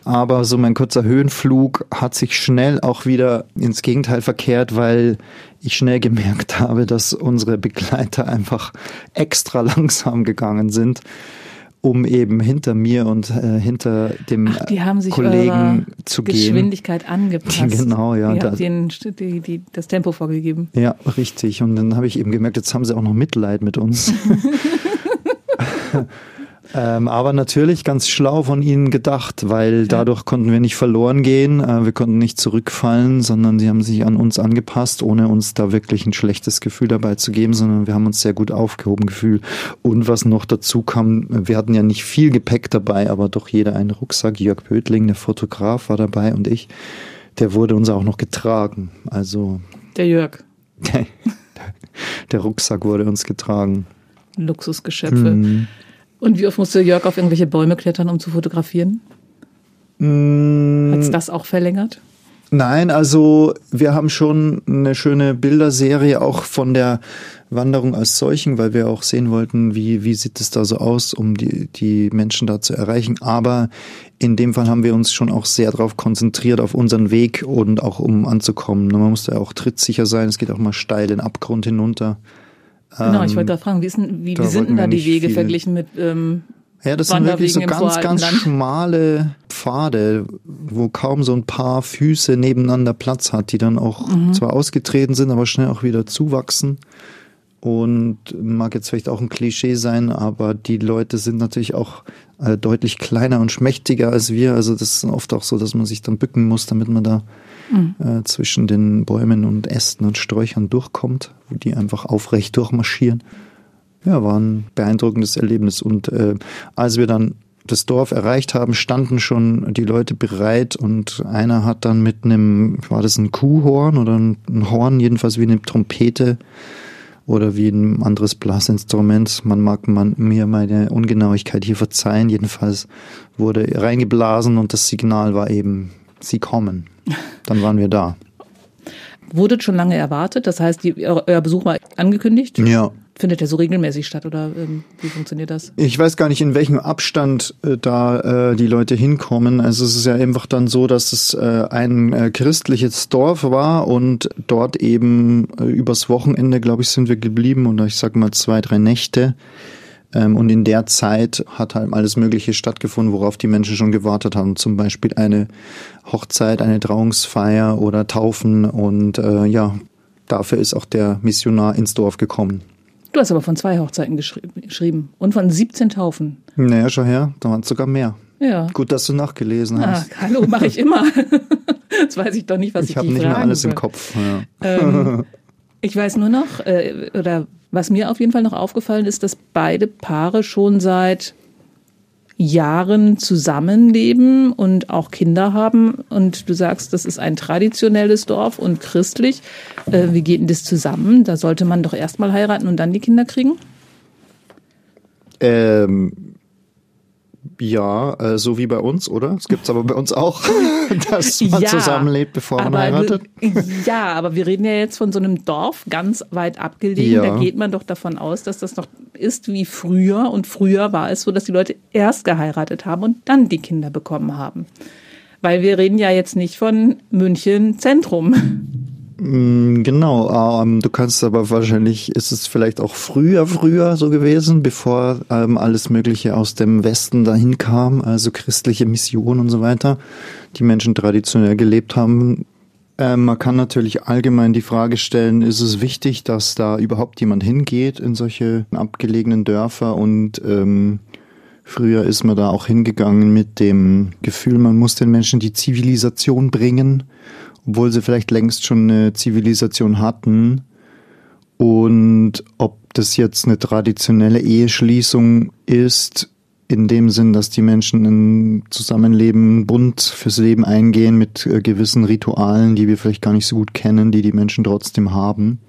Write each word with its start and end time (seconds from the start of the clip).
Aber 0.06 0.44
so 0.44 0.56
mein 0.56 0.74
kurzer 0.74 1.02
Höhenflug 1.02 1.84
hat 1.92 2.14
sich 2.14 2.36
schnell 2.36 2.80
auch 2.80 3.06
wieder 3.06 3.44
ins 3.56 3.82
Gegenteil 3.82 4.22
verkehrt, 4.22 4.76
weil 4.76 5.18
ich 5.60 5.76
schnell 5.76 5.98
gemerkt 5.98 6.60
habe, 6.60 6.86
dass 6.86 7.12
unsere 7.12 7.58
Begleiter 7.58 8.28
einfach 8.28 8.72
extra 9.14 9.62
langsam 9.62 10.22
gegangen 10.22 10.70
sind 10.70 11.00
um 11.82 12.04
eben 12.04 12.40
hinter 12.40 12.74
mir 12.74 13.06
und 13.06 13.30
äh, 13.30 13.60
hinter 13.60 14.10
dem 14.28 14.48
Ach, 14.48 14.64
die 14.66 14.82
haben 14.82 15.00
sich 15.00 15.12
Kollegen 15.12 15.86
zu 16.04 16.24
gehen. 16.24 16.34
Geschwindigkeit 16.34 17.08
angepasst. 17.08 17.62
Genau, 17.68 18.16
ja. 18.16 18.32
Die 18.32 18.38
da, 18.40 18.50
den, 18.50 18.88
die, 18.88 19.40
die, 19.40 19.62
das 19.72 19.86
Tempo 19.86 20.10
vorgegeben. 20.10 20.68
Ja, 20.74 20.96
richtig. 21.16 21.62
Und 21.62 21.76
dann 21.76 21.94
habe 21.94 22.08
ich 22.08 22.18
eben 22.18 22.32
gemerkt, 22.32 22.56
jetzt 22.56 22.74
haben 22.74 22.84
sie 22.84 22.96
auch 22.96 23.02
noch 23.02 23.12
Mitleid 23.12 23.62
mit 23.62 23.78
uns. 23.78 24.12
Ähm, 26.76 27.08
aber 27.08 27.32
natürlich 27.32 27.84
ganz 27.84 28.06
schlau 28.06 28.42
von 28.42 28.60
ihnen 28.60 28.90
gedacht, 28.90 29.48
weil 29.48 29.88
dadurch 29.88 30.26
konnten 30.26 30.52
wir 30.52 30.60
nicht 30.60 30.76
verloren 30.76 31.22
gehen, 31.22 31.60
äh, 31.60 31.86
wir 31.86 31.92
konnten 31.92 32.18
nicht 32.18 32.38
zurückfallen, 32.38 33.22
sondern 33.22 33.58
sie 33.58 33.70
haben 33.70 33.82
sich 33.82 34.04
an 34.04 34.16
uns 34.16 34.38
angepasst, 34.38 35.02
ohne 35.02 35.28
uns 35.28 35.54
da 35.54 35.72
wirklich 35.72 36.04
ein 36.04 36.12
schlechtes 36.12 36.60
Gefühl 36.60 36.88
dabei 36.88 37.14
zu 37.14 37.32
geben, 37.32 37.54
sondern 37.54 37.86
wir 37.86 37.94
haben 37.94 38.04
uns 38.04 38.20
sehr 38.20 38.34
gut 38.34 38.50
aufgehoben 38.50 39.06
gefühlt. 39.06 39.42
Und 39.80 40.06
was 40.06 40.26
noch 40.26 40.44
dazu 40.44 40.82
kam, 40.82 41.26
wir 41.30 41.56
hatten 41.56 41.72
ja 41.72 41.82
nicht 41.82 42.04
viel 42.04 42.30
Gepäck 42.30 42.70
dabei, 42.70 43.08
aber 43.08 43.30
doch 43.30 43.48
jeder 43.48 43.74
einen 43.74 43.90
Rucksack. 43.90 44.38
Jörg 44.38 44.62
Pötling, 44.62 45.06
der 45.06 45.16
Fotograf, 45.16 45.88
war 45.88 45.96
dabei 45.96 46.34
und 46.34 46.46
ich. 46.46 46.68
Der 47.38 47.54
wurde 47.54 47.74
uns 47.74 47.88
auch 47.88 48.02
noch 48.02 48.18
getragen. 48.18 48.90
Also. 49.06 49.60
Der 49.96 50.06
Jörg. 50.06 50.44
der 52.32 52.40
Rucksack 52.40 52.84
wurde 52.84 53.06
uns 53.06 53.24
getragen. 53.24 53.86
Luxusgeschöpfe. 54.36 55.30
Mhm. 55.30 55.68
Und 56.18 56.38
wie 56.38 56.46
oft 56.46 56.58
musste 56.58 56.80
Jörg 56.80 57.04
auf 57.04 57.16
irgendwelche 57.16 57.46
Bäume 57.46 57.76
klettern, 57.76 58.08
um 58.08 58.18
zu 58.18 58.30
fotografieren? 58.30 59.00
Mm. 59.98 60.92
Hat 60.92 61.00
es 61.00 61.10
das 61.10 61.30
auch 61.30 61.46
verlängert? 61.46 62.00
Nein, 62.52 62.90
also 62.90 63.54
wir 63.72 63.92
haben 63.92 64.08
schon 64.08 64.62
eine 64.68 64.94
schöne 64.94 65.34
Bilderserie 65.34 66.20
auch 66.20 66.44
von 66.44 66.74
der 66.74 67.00
Wanderung 67.50 67.96
als 67.96 68.18
solchen, 68.18 68.56
weil 68.56 68.72
wir 68.72 68.88
auch 68.88 69.02
sehen 69.02 69.30
wollten, 69.30 69.74
wie, 69.74 70.04
wie 70.04 70.14
sieht 70.14 70.40
es 70.40 70.50
da 70.50 70.64
so 70.64 70.76
aus, 70.76 71.12
um 71.12 71.36
die, 71.36 71.66
die 71.66 72.08
Menschen 72.12 72.46
da 72.46 72.60
zu 72.60 72.74
erreichen. 72.74 73.16
Aber 73.20 73.68
in 74.18 74.36
dem 74.36 74.54
Fall 74.54 74.68
haben 74.68 74.84
wir 74.84 74.94
uns 74.94 75.12
schon 75.12 75.30
auch 75.30 75.44
sehr 75.44 75.72
darauf 75.72 75.96
konzentriert, 75.96 76.60
auf 76.60 76.74
unseren 76.74 77.10
Weg 77.10 77.44
und 77.44 77.82
auch 77.82 77.98
um 77.98 78.26
anzukommen. 78.26 78.86
Man 78.88 79.10
musste 79.10 79.32
ja 79.32 79.38
auch 79.38 79.52
trittsicher 79.52 80.06
sein, 80.06 80.28
es 80.28 80.38
geht 80.38 80.52
auch 80.52 80.58
mal 80.58 80.72
steil 80.72 81.08
den 81.08 81.20
Abgrund 81.20 81.66
hinunter. 81.66 82.16
Genau, 82.98 83.22
ich 83.24 83.36
wollte 83.36 83.52
ähm, 83.52 83.58
da 83.58 83.58
fragen, 83.58 83.82
wie, 83.82 83.86
ist 83.86 83.96
denn, 83.96 84.24
wie, 84.24 84.38
wie 84.38 84.46
sind 84.46 84.68
denn 84.68 84.76
da 84.76 84.86
die 84.86 85.04
Wege 85.04 85.30
verglichen 85.30 85.74
mit 85.74 85.88
ähm, 85.98 86.42
ja, 86.86 86.94
das 86.94 87.08
sind 87.08 87.24
wirklich 87.24 87.52
so 87.52 87.60
ganz, 87.60 88.00
ganz 88.00 88.24
schmale 88.24 89.34
Pfade, 89.48 90.24
wo 90.44 90.88
kaum 90.88 91.24
so 91.24 91.32
ein 91.34 91.42
paar 91.42 91.82
Füße 91.82 92.36
nebeneinander 92.36 92.94
Platz 92.94 93.32
hat, 93.32 93.50
die 93.50 93.58
dann 93.58 93.78
auch 93.78 94.06
mhm. 94.06 94.32
zwar 94.34 94.52
ausgetreten 94.52 95.14
sind, 95.14 95.32
aber 95.32 95.46
schnell 95.46 95.68
auch 95.68 95.82
wieder 95.82 96.06
zuwachsen. 96.06 96.78
Und 97.60 98.18
mag 98.40 98.74
jetzt 98.74 98.90
vielleicht 98.90 99.08
auch 99.08 99.20
ein 99.20 99.28
Klischee 99.28 99.74
sein, 99.74 100.12
aber 100.12 100.54
die 100.54 100.78
Leute 100.78 101.18
sind 101.18 101.38
natürlich 101.38 101.74
auch 101.74 102.04
äh, 102.38 102.56
deutlich 102.56 102.98
kleiner 102.98 103.40
und 103.40 103.50
schmächtiger 103.50 104.12
als 104.12 104.30
wir. 104.30 104.54
Also 104.54 104.74
das 104.74 105.02
ist 105.02 105.04
oft 105.04 105.32
auch 105.32 105.42
so, 105.42 105.58
dass 105.58 105.74
man 105.74 105.86
sich 105.86 106.02
dann 106.02 106.18
bücken 106.18 106.46
muss, 106.46 106.66
damit 106.66 106.86
man 106.86 107.02
da 107.02 107.24
äh, 107.72 108.22
zwischen 108.24 108.66
den 108.66 109.04
Bäumen 109.04 109.44
und 109.44 109.66
Ästen 109.66 110.06
und 110.06 110.18
Sträuchern 110.18 110.70
durchkommt, 110.70 111.34
wo 111.48 111.56
die 111.56 111.74
einfach 111.74 112.04
aufrecht 112.04 112.56
durchmarschieren. 112.56 113.22
Ja, 114.04 114.22
war 114.22 114.38
ein 114.38 114.66
beeindruckendes 114.74 115.36
Erlebnis. 115.36 115.82
Und 115.82 116.08
äh, 116.08 116.34
als 116.76 116.96
wir 116.96 117.06
dann 117.06 117.34
das 117.66 117.86
Dorf 117.86 118.12
erreicht 118.12 118.54
haben, 118.54 118.74
standen 118.74 119.18
schon 119.18 119.74
die 119.74 119.84
Leute 119.84 120.14
bereit 120.14 120.76
und 120.76 121.24
einer 121.26 121.64
hat 121.64 121.84
dann 121.84 122.02
mit 122.02 122.24
einem, 122.24 122.78
war 122.88 123.02
das 123.02 123.18
ein 123.18 123.32
Kuhhorn 123.32 123.98
oder 123.98 124.16
ein 124.16 124.70
Horn, 124.70 125.00
jedenfalls 125.00 125.38
wie 125.38 125.42
eine 125.42 125.60
Trompete 125.60 126.38
oder 127.26 127.56
wie 127.56 127.68
ein 127.68 128.02
anderes 128.02 128.36
Blasinstrument. 128.36 129.44
Man 129.44 129.60
mag 129.60 129.88
man 129.88 130.14
mir 130.16 130.46
meine 130.46 130.90
Ungenauigkeit 130.90 131.64
hier 131.64 131.76
verzeihen. 131.76 132.28
Jedenfalls 132.28 132.86
wurde 133.36 133.66
reingeblasen 133.74 134.58
und 134.58 134.72
das 134.72 134.88
Signal 134.88 135.34
war 135.34 135.50
eben, 135.50 135.90
sie 136.20 136.38
kommen. 136.38 136.86
Dann 137.46 137.62
waren 137.62 137.78
wir 137.78 137.88
da. 137.88 138.16
Wurde 139.32 139.60
schon 139.60 139.74
lange 139.74 139.96
erwartet? 139.96 140.46
Das 140.46 140.60
heißt, 140.60 140.84
die, 140.84 141.06
euer 141.06 141.40
Besuch 141.40 141.64
war 141.64 141.78
angekündigt? 141.96 142.58
Ja. 142.58 142.92
findet 143.18 143.40
der 143.40 143.48
so 143.48 143.56
regelmäßig 143.56 144.06
statt 144.06 144.24
oder 144.24 144.50
ähm, 144.56 144.84
wie 145.00 145.08
funktioniert 145.08 145.50
das? 145.50 145.72
Ich 145.76 145.98
weiß 145.98 146.16
gar 146.16 146.28
nicht, 146.28 146.40
in 146.40 146.54
welchem 146.54 146.78
Abstand 146.78 147.54
äh, 147.62 147.76
da 147.76 148.52
äh, 148.52 148.56
die 148.56 148.66
Leute 148.66 148.94
hinkommen. 148.94 149.60
Also 149.60 149.84
es 149.84 149.96
ist 149.96 150.06
ja 150.06 150.14
einfach 150.14 150.46
dann 150.46 150.68
so, 150.68 150.86
dass 150.86 151.12
es 151.12 151.34
äh, 151.34 151.64
ein 151.70 152.12
äh, 152.12 152.30
christliches 152.30 153.08
Dorf 153.08 153.42
war 153.42 153.88
und 153.88 154.28
dort 154.46 154.76
eben 154.76 155.48
äh, 155.58 155.64
übers 155.64 156.08
Wochenende, 156.08 156.60
glaube 156.60 156.82
ich, 156.82 156.88
sind 156.88 157.08
wir 157.08 157.16
geblieben 157.16 157.66
und 157.66 157.80
ich 157.80 157.96
sag 157.96 158.14
mal 158.16 158.30
zwei, 158.30 158.60
drei 158.60 158.78
Nächte. 158.78 159.34
Ähm, 160.14 160.36
und 160.36 160.48
in 160.50 160.64
der 160.64 160.86
Zeit 160.86 161.44
hat 161.48 161.74
halt 161.74 161.92
alles 161.92 162.16
Mögliche 162.16 162.54
stattgefunden, 162.54 163.12
worauf 163.12 163.36
die 163.36 163.46
Menschen 163.46 163.76
schon 163.76 163.92
gewartet 163.92 164.36
haben. 164.36 164.56
Zum 164.56 164.76
Beispiel 164.76 165.12
eine 165.14 165.48
Hochzeit, 166.10 166.62
eine 166.62 166.80
Trauungsfeier 166.80 167.80
oder 167.80 168.06
Taufen 168.06 168.64
und 168.64 169.18
äh, 169.18 169.44
ja, 169.44 169.74
dafür 170.26 170.58
ist 170.58 170.74
auch 170.74 170.84
der 170.84 171.18
Missionar 171.22 171.76
ins 171.76 171.94
Dorf 171.94 172.16
gekommen. 172.16 172.62
Du 173.12 173.20
hast 173.20 173.30
aber 173.30 173.40
von 173.40 173.56
zwei 173.56 173.78
Hochzeiten 173.78 174.16
geschrieben 174.16 175.08
und 175.18 175.32
von 175.32 175.50
17 175.50 175.88
Taufen. 175.88 176.38
Naja, 176.56 176.88
schau 176.90 177.04
her, 177.04 177.32
da 177.40 177.50
waren 177.50 177.62
es 177.62 177.68
sogar 177.68 177.86
mehr. 177.86 178.14
Ja. 178.38 178.66
Gut, 178.72 178.92
dass 178.92 179.06
du 179.06 179.14
nachgelesen 179.14 179.78
ah, 179.78 179.92
hast. 179.92 180.20
hallo, 180.20 180.44
mache 180.46 180.66
ich 180.66 180.78
immer. 180.78 181.02
Jetzt 182.00 182.16
weiß 182.16 182.34
ich 182.34 182.44
doch 182.44 182.58
nicht, 182.58 182.74
was 182.74 182.84
ich, 182.84 182.90
ich 182.90 182.96
habe 182.98 183.08
nicht 183.08 183.22
mehr 183.22 183.36
alles 183.36 183.62
soll. 183.62 183.70
im 183.70 183.74
Kopf. 183.74 184.14
Ja. 184.14 184.42
Ähm, 184.60 185.24
ich 185.80 185.96
weiß 185.96 186.16
nur 186.16 186.28
noch, 186.28 186.60
äh, 186.66 187.10
oder 187.14 187.46
was 187.76 187.90
mir 187.90 188.10
auf 188.10 188.18
jeden 188.18 188.32
Fall 188.32 188.42
noch 188.42 188.54
aufgefallen 188.54 189.06
ist, 189.06 189.22
dass 189.22 189.36
beide 189.36 189.86
Paare 189.86 190.42
schon 190.42 190.80
seit 190.80 191.34
Jahren 192.38 193.18
zusammenleben 193.18 194.52
und 194.52 194.90
auch 194.90 195.10
Kinder 195.10 195.52
haben. 195.52 196.04
Und 196.08 196.48
du 196.48 196.54
sagst, 196.54 196.92
das 196.92 197.04
ist 197.04 197.18
ein 197.18 197.36
traditionelles 197.36 198.26
Dorf 198.26 198.58
und 198.58 198.80
christlich. 198.80 199.42
Äh, 199.90 200.08
wie 200.12 200.22
geht 200.22 200.40
denn 200.40 200.46
das 200.48 200.64
zusammen? 200.64 201.24
Da 201.24 201.36
sollte 201.36 201.64
man 201.64 201.82
doch 201.82 201.94
erstmal 201.94 202.32
heiraten 202.32 202.66
und 202.66 202.76
dann 202.76 202.92
die 202.92 203.00
Kinder 203.00 203.24
kriegen? 203.24 203.52
Ähm, 205.40 206.35
ja, 207.60 208.14
äh, 208.14 208.38
so 208.38 208.58
wie 208.58 208.66
bei 208.66 208.78
uns, 208.78 209.08
oder? 209.08 209.34
Es 209.38 209.48
gibt's 209.48 209.70
aber 209.70 209.84
bei 209.84 209.94
uns 209.94 210.12
auch, 210.12 210.42
dass 211.10 211.40
man 211.40 211.62
ja, 211.62 211.68
zusammenlebt, 211.68 212.32
bevor 212.32 212.62
man 212.62 212.76
heiratet. 212.76 213.22
Ja, 213.86 214.12
aber 214.14 214.34
wir 214.34 214.46
reden 214.46 214.64
ja 214.64 214.72
jetzt 214.72 214.98
von 214.98 215.12
so 215.12 215.18
einem 215.18 215.44
Dorf 215.44 215.84
ganz 215.88 216.24
weit 216.30 216.58
abgelegen. 216.58 217.12
Ja. 217.12 217.22
Da 217.22 217.38
geht 217.38 217.56
man 217.56 217.70
doch 217.70 217.82
davon 217.82 218.18
aus, 218.18 218.42
dass 218.42 218.58
das 218.58 218.76
noch 218.76 218.86
ist 219.14 219.48
wie 219.48 219.64
früher. 219.64 220.30
Und 220.30 220.46
früher 220.46 220.92
war 220.92 221.10
es 221.10 221.22
so, 221.22 221.32
dass 221.32 221.44
die 221.44 221.52
Leute 221.52 221.76
erst 221.92 222.24
geheiratet 222.24 222.86
haben 222.86 223.02
und 223.02 223.16
dann 223.24 223.48
die 223.48 223.58
Kinder 223.58 223.90
bekommen 223.90 224.36
haben. 224.36 224.66
Weil 225.40 225.62
wir 225.62 225.78
reden 225.78 225.98
ja 225.98 226.10
jetzt 226.10 226.36
nicht 226.36 226.56
von 226.56 226.96
München 227.10 227.78
Zentrum. 227.78 228.85
Mm, 229.18 229.82
genau, 229.82 230.62
ähm, 230.62 230.80
du 230.80 230.90
kannst 230.90 231.24
aber 231.24 231.48
wahrscheinlich, 231.48 232.14
ist 232.14 232.32
es 232.32 232.46
vielleicht 232.46 232.80
auch 232.80 232.94
früher, 232.94 233.46
früher 233.46 233.96
so 233.96 234.10
gewesen, 234.10 234.62
bevor 234.62 235.20
ähm, 235.30 235.56
alles 235.56 235.88
Mögliche 235.88 236.36
aus 236.36 236.54
dem 236.54 236.84
Westen 236.84 237.24
dahin 237.24 237.56
kam, 237.56 238.02
also 238.02 238.30
christliche 238.30 238.84
Mission 238.84 239.40
und 239.40 239.48
so 239.48 239.62
weiter, 239.62 239.98
die 240.56 240.64
Menschen 240.64 240.94
traditionell 240.94 241.56
gelebt 241.56 241.96
haben. 241.96 242.44
Ähm, 242.98 243.24
man 243.24 243.38
kann 243.38 243.56
natürlich 243.56 244.02
allgemein 244.04 244.52
die 244.52 244.60
Frage 244.60 244.98
stellen, 244.98 245.40
ist 245.40 245.60
es 245.60 245.80
wichtig, 245.80 246.24
dass 246.24 246.54
da 246.54 246.78
überhaupt 246.78 247.18
jemand 247.20 247.42
hingeht 247.42 247.98
in 248.00 248.14
solche 248.14 248.66
abgelegenen 248.70 249.44
Dörfer 249.44 249.96
und 249.96 250.42
ähm, 250.44 251.00
Früher 251.68 252.04
ist 252.04 252.22
man 252.22 252.36
da 252.36 252.48
auch 252.50 252.66
hingegangen 252.66 253.34
mit 253.34 253.58
dem 253.58 254.10
Gefühl, 254.22 254.56
man 254.56 254.78
muss 254.78 254.94
den 254.94 255.10
Menschen 255.10 255.40
die 255.40 255.52
Zivilisation 255.52 256.52
bringen 256.52 257.02
obwohl 257.66 257.92
sie 257.92 258.02
vielleicht 258.02 258.30
längst 258.30 258.64
schon 258.64 258.90
eine 258.90 259.12
Zivilisation 259.12 259.98
hatten. 259.98 260.62
Und 261.58 262.44
ob 262.58 262.92
das 262.94 263.16
jetzt 263.16 263.46
eine 263.46 263.58
traditionelle 263.58 264.40
Eheschließung 264.40 265.52
ist, 265.66 266.30
in 266.68 266.88
dem 266.88 267.10
Sinn, 267.10 267.32
dass 267.32 267.50
die 267.50 267.62
Menschen 267.62 268.04
ein 268.04 268.64
Zusammenleben 268.70 269.66
bunt 269.66 270.00
fürs 270.00 270.38
Leben 270.38 270.64
eingehen 270.64 271.16
mit 271.16 271.46
äh, 271.46 271.60
gewissen 271.60 272.04
Ritualen, 272.04 272.74
die 272.74 272.88
wir 272.88 272.98
vielleicht 272.98 273.22
gar 273.22 273.32
nicht 273.32 273.46
so 273.46 273.56
gut 273.56 273.72
kennen, 273.72 274.10
die 274.10 274.22
die 274.22 274.32
Menschen 274.32 274.64
trotzdem 274.64 275.12
haben. 275.14 275.60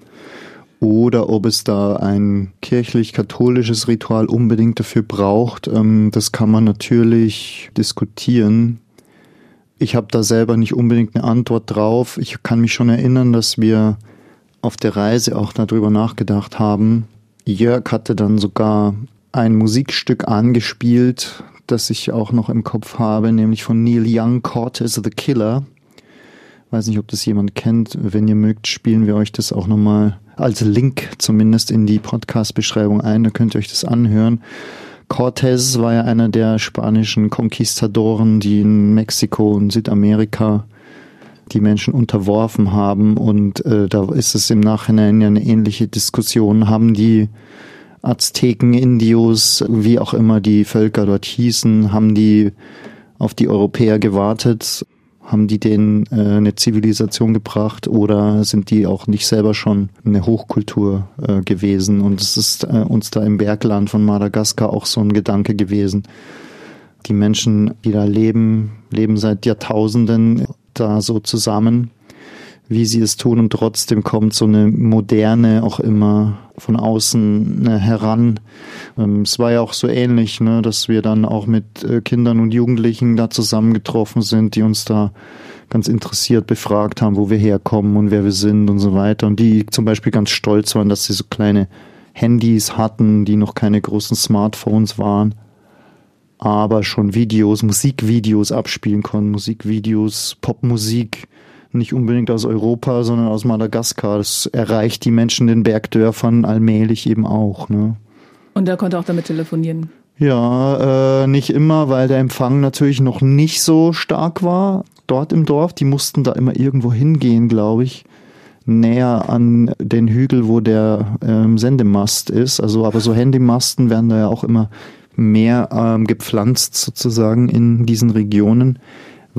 Oder 0.80 1.28
ob 1.28 1.46
es 1.46 1.64
da 1.64 1.96
ein 1.96 2.52
kirchlich-katholisches 2.62 3.88
Ritual 3.88 4.26
unbedingt 4.26 4.78
dafür 4.78 5.02
braucht, 5.02 5.68
ähm, 5.68 6.10
das 6.12 6.32
kann 6.32 6.50
man 6.50 6.64
natürlich 6.64 7.70
diskutieren. 7.76 8.80
Ich 9.78 9.94
habe 9.94 10.08
da 10.10 10.22
selber 10.22 10.56
nicht 10.56 10.74
unbedingt 10.74 11.14
eine 11.14 11.24
Antwort 11.24 11.64
drauf. 11.66 12.18
Ich 12.18 12.42
kann 12.42 12.60
mich 12.60 12.72
schon 12.72 12.88
erinnern, 12.88 13.32
dass 13.32 13.58
wir 13.58 13.96
auf 14.60 14.76
der 14.76 14.96
Reise 14.96 15.36
auch 15.36 15.52
darüber 15.52 15.90
nachgedacht 15.90 16.58
haben. 16.58 17.06
Jörg 17.44 17.90
hatte 17.92 18.16
dann 18.16 18.38
sogar 18.38 18.94
ein 19.30 19.54
Musikstück 19.54 20.26
angespielt, 20.26 21.44
das 21.66 21.90
ich 21.90 22.10
auch 22.10 22.32
noch 22.32 22.48
im 22.48 22.64
Kopf 22.64 22.98
habe, 22.98 23.30
nämlich 23.30 23.62
von 23.62 23.84
Neil 23.84 24.04
Young, 24.06 24.42
Cortez 24.42 24.94
the 24.94 25.10
Killer. 25.10 25.64
Weiß 26.70 26.88
nicht, 26.88 26.98
ob 26.98 27.08
das 27.08 27.24
jemand 27.24 27.54
kennt. 27.54 27.96
Wenn 28.00 28.28
ihr 28.28 28.34
mögt, 28.34 28.66
spielen 28.66 29.06
wir 29.06 29.14
euch 29.14 29.32
das 29.32 29.52
auch 29.52 29.66
nochmal 29.66 30.18
als 30.36 30.60
Link 30.60 31.08
zumindest 31.18 31.70
in 31.70 31.86
die 31.86 31.98
Podcast-Beschreibung 31.98 33.00
ein. 33.00 33.24
Da 33.24 33.30
könnt 33.30 33.54
ihr 33.54 33.58
euch 33.58 33.68
das 33.68 33.84
anhören. 33.84 34.42
Cortés 35.08 35.80
war 35.80 35.94
ja 35.94 36.02
einer 36.02 36.28
der 36.28 36.58
spanischen 36.58 37.30
Konquistadoren, 37.30 38.40
die 38.40 38.60
in 38.60 38.94
Mexiko 38.94 39.52
und 39.52 39.72
Südamerika 39.72 40.64
die 41.52 41.60
Menschen 41.60 41.94
unterworfen 41.94 42.72
haben. 42.72 43.16
Und 43.16 43.64
äh, 43.64 43.88
da 43.88 44.12
ist 44.12 44.34
es 44.34 44.50
im 44.50 44.60
Nachhinein 44.60 45.20
ja 45.20 45.28
eine 45.28 45.42
ähnliche 45.42 45.88
Diskussion. 45.88 46.68
Haben 46.68 46.94
die 46.94 47.28
Azteken, 48.02 48.74
Indios, 48.74 49.64
wie 49.68 49.98
auch 49.98 50.14
immer 50.14 50.40
die 50.40 50.64
Völker 50.64 51.06
dort 51.06 51.24
hießen, 51.24 51.92
haben 51.92 52.14
die 52.14 52.52
auf 53.18 53.34
die 53.34 53.48
Europäer 53.48 53.98
gewartet 53.98 54.86
haben 55.28 55.46
die 55.46 55.60
denen 55.60 56.06
äh, 56.10 56.36
eine 56.36 56.54
Zivilisation 56.54 57.34
gebracht 57.34 57.86
oder 57.86 58.44
sind 58.44 58.70
die 58.70 58.86
auch 58.86 59.06
nicht 59.06 59.26
selber 59.26 59.54
schon 59.54 59.90
eine 60.04 60.24
Hochkultur 60.24 61.08
äh, 61.22 61.42
gewesen? 61.42 62.00
Und 62.00 62.20
es 62.20 62.36
ist 62.36 62.64
äh, 62.64 62.84
uns 62.88 63.10
da 63.10 63.22
im 63.22 63.36
Bergland 63.36 63.90
von 63.90 64.04
Madagaskar 64.04 64.72
auch 64.72 64.86
so 64.86 65.00
ein 65.00 65.12
Gedanke 65.12 65.54
gewesen. 65.54 66.04
Die 67.06 67.12
Menschen, 67.12 67.74
die 67.84 67.92
da 67.92 68.04
leben, 68.04 68.72
leben 68.90 69.16
seit 69.18 69.46
Jahrtausenden 69.46 70.46
da 70.74 71.00
so 71.00 71.20
zusammen 71.20 71.90
wie 72.68 72.84
sie 72.84 73.00
es 73.00 73.16
tun 73.16 73.38
und 73.38 73.50
trotzdem 73.50 74.02
kommt 74.02 74.34
so 74.34 74.44
eine 74.44 74.68
moderne 74.68 75.62
auch 75.64 75.80
immer 75.80 76.38
von 76.58 76.76
außen 76.76 77.62
ne, 77.62 77.78
heran. 77.78 78.40
Ähm, 78.98 79.22
es 79.22 79.38
war 79.38 79.52
ja 79.52 79.60
auch 79.60 79.72
so 79.72 79.88
ähnlich, 79.88 80.40
ne, 80.40 80.60
dass 80.60 80.88
wir 80.88 81.00
dann 81.00 81.24
auch 81.24 81.46
mit 81.46 81.82
äh, 81.84 82.02
Kindern 82.02 82.40
und 82.40 82.52
Jugendlichen 82.52 83.16
da 83.16 83.30
zusammengetroffen 83.30 84.22
sind, 84.22 84.54
die 84.54 84.62
uns 84.62 84.84
da 84.84 85.12
ganz 85.70 85.88
interessiert 85.88 86.46
befragt 86.46 87.00
haben, 87.00 87.16
wo 87.16 87.30
wir 87.30 87.38
herkommen 87.38 87.96
und 87.96 88.10
wer 88.10 88.24
wir 88.24 88.32
sind 88.32 88.68
und 88.68 88.78
so 88.78 88.94
weiter. 88.94 89.26
Und 89.26 89.40
die 89.40 89.66
zum 89.66 89.84
Beispiel 89.84 90.12
ganz 90.12 90.30
stolz 90.30 90.74
waren, 90.74 90.88
dass 90.88 91.04
sie 91.04 91.12
so 91.12 91.24
kleine 91.28 91.68
Handys 92.12 92.76
hatten, 92.76 93.24
die 93.24 93.36
noch 93.36 93.54
keine 93.54 93.80
großen 93.80 94.16
Smartphones 94.16 94.98
waren, 94.98 95.34
aber 96.38 96.82
schon 96.82 97.14
Videos, 97.14 97.62
Musikvideos 97.62 98.52
abspielen 98.52 99.02
konnten, 99.02 99.30
Musikvideos, 99.30 100.36
Popmusik 100.40 101.28
nicht 101.72 101.92
unbedingt 101.92 102.30
aus 102.30 102.44
Europa, 102.44 103.02
sondern 103.02 103.28
aus 103.28 103.44
Madagaskar. 103.44 104.18
Das 104.18 104.46
erreicht 104.46 105.04
die 105.04 105.10
Menschen 105.10 105.48
in 105.48 105.58
den 105.58 105.62
Bergdörfern 105.62 106.44
allmählich 106.44 107.08
eben 107.08 107.26
auch. 107.26 107.68
Ne? 107.68 107.96
Und 108.54 108.68
er 108.68 108.76
konnte 108.76 108.98
auch 108.98 109.04
damit 109.04 109.26
telefonieren? 109.26 109.90
Ja, 110.18 111.22
äh, 111.22 111.26
nicht 111.26 111.50
immer, 111.50 111.88
weil 111.88 112.08
der 112.08 112.18
Empfang 112.18 112.60
natürlich 112.60 113.00
noch 113.00 113.20
nicht 113.20 113.62
so 113.62 113.92
stark 113.92 114.42
war 114.42 114.84
dort 115.06 115.32
im 115.32 115.44
Dorf. 115.44 115.72
Die 115.72 115.84
mussten 115.84 116.24
da 116.24 116.32
immer 116.32 116.58
irgendwo 116.58 116.92
hingehen, 116.92 117.48
glaube 117.48 117.84
ich 117.84 118.04
näher 118.68 119.28
an 119.28 119.72
den 119.80 120.08
Hügel, 120.08 120.46
wo 120.46 120.60
der 120.60 121.18
ähm, 121.22 121.58
Sendemast 121.58 122.30
ist. 122.30 122.60
Also, 122.60 122.84
aber 122.86 123.00
so 123.00 123.14
Handymasten 123.14 123.90
werden 123.90 124.10
da 124.10 124.18
ja 124.18 124.28
auch 124.28 124.44
immer 124.44 124.70
mehr 125.16 125.70
ähm, 125.72 126.06
gepflanzt 126.06 126.76
sozusagen 126.76 127.48
in 127.48 127.86
diesen 127.86 128.10
Regionen 128.10 128.78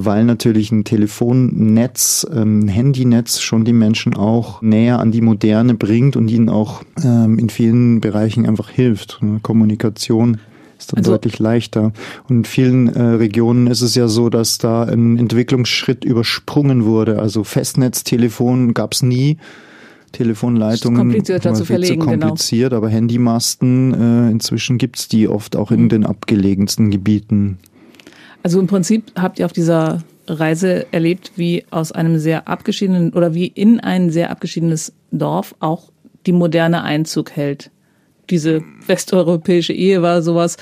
weil 0.05 0.25
natürlich 0.25 0.71
ein 0.71 0.83
Telefonnetz, 0.83 2.25
ein 2.29 2.63
ähm, 2.63 2.67
Handynetz 2.67 3.39
schon 3.39 3.65
die 3.65 3.73
Menschen 3.73 4.15
auch 4.15 4.61
näher 4.61 4.99
an 4.99 5.11
die 5.11 5.21
Moderne 5.21 5.73
bringt 5.73 6.15
und 6.15 6.29
ihnen 6.29 6.49
auch 6.49 6.83
ähm, 7.03 7.39
in 7.39 7.49
vielen 7.49 8.01
Bereichen 8.01 8.45
einfach 8.45 8.69
hilft. 8.69 9.19
Kommunikation 9.41 10.39
ist 10.77 10.93
dann 10.93 10.99
also, 10.99 11.11
deutlich 11.11 11.39
leichter. 11.39 11.91
Und 12.27 12.37
in 12.37 12.45
vielen 12.45 12.87
äh, 12.87 13.01
Regionen 13.01 13.67
ist 13.67 13.81
es 13.81 13.95
ja 13.95 14.07
so, 14.07 14.29
dass 14.29 14.57
da 14.57 14.83
ein 14.83 15.17
Entwicklungsschritt 15.17 16.05
übersprungen 16.05 16.85
wurde. 16.85 17.19
Also 17.19 17.43
Festnetztelefon 17.43 18.73
gab 18.73 18.93
es 18.93 19.01
nie. 19.01 19.37
Telefonleitungen 20.11 20.97
komplizierter 20.97 21.53
zu 21.53 21.65
verlegen, 21.65 22.01
zu 22.01 22.07
genau. 22.07 22.27
kompliziert, 22.27 22.71
genau. 22.71 22.77
aber 22.81 22.89
Handymasten, 22.89 23.93
äh, 23.93 24.31
inzwischen 24.31 24.79
gibt's 24.79 25.07
die 25.07 25.27
oft 25.27 25.55
auch 25.55 25.69
in 25.69 25.83
mhm. 25.83 25.89
den 25.89 26.05
abgelegensten 26.05 26.89
Gebieten. 26.89 27.59
Also 28.43 28.59
im 28.59 28.67
Prinzip 28.67 29.11
habt 29.15 29.39
ihr 29.39 29.45
auf 29.45 29.53
dieser 29.53 30.03
Reise 30.27 30.85
erlebt, 30.91 31.31
wie 31.35 31.65
aus 31.71 31.91
einem 31.91 32.19
sehr 32.19 32.47
abgeschiedenen 32.47 33.13
oder 33.13 33.33
wie 33.33 33.47
in 33.47 33.79
ein 33.79 34.11
sehr 34.11 34.29
abgeschiedenes 34.29 34.93
Dorf 35.11 35.55
auch 35.59 35.91
die 36.25 36.31
moderne 36.31 36.83
Einzug 36.83 37.31
hält. 37.31 37.71
diese 38.29 38.61
westeuropäische 38.85 39.73
Ehe 39.73 40.01
war 40.01 40.21
sowas. 40.21 40.57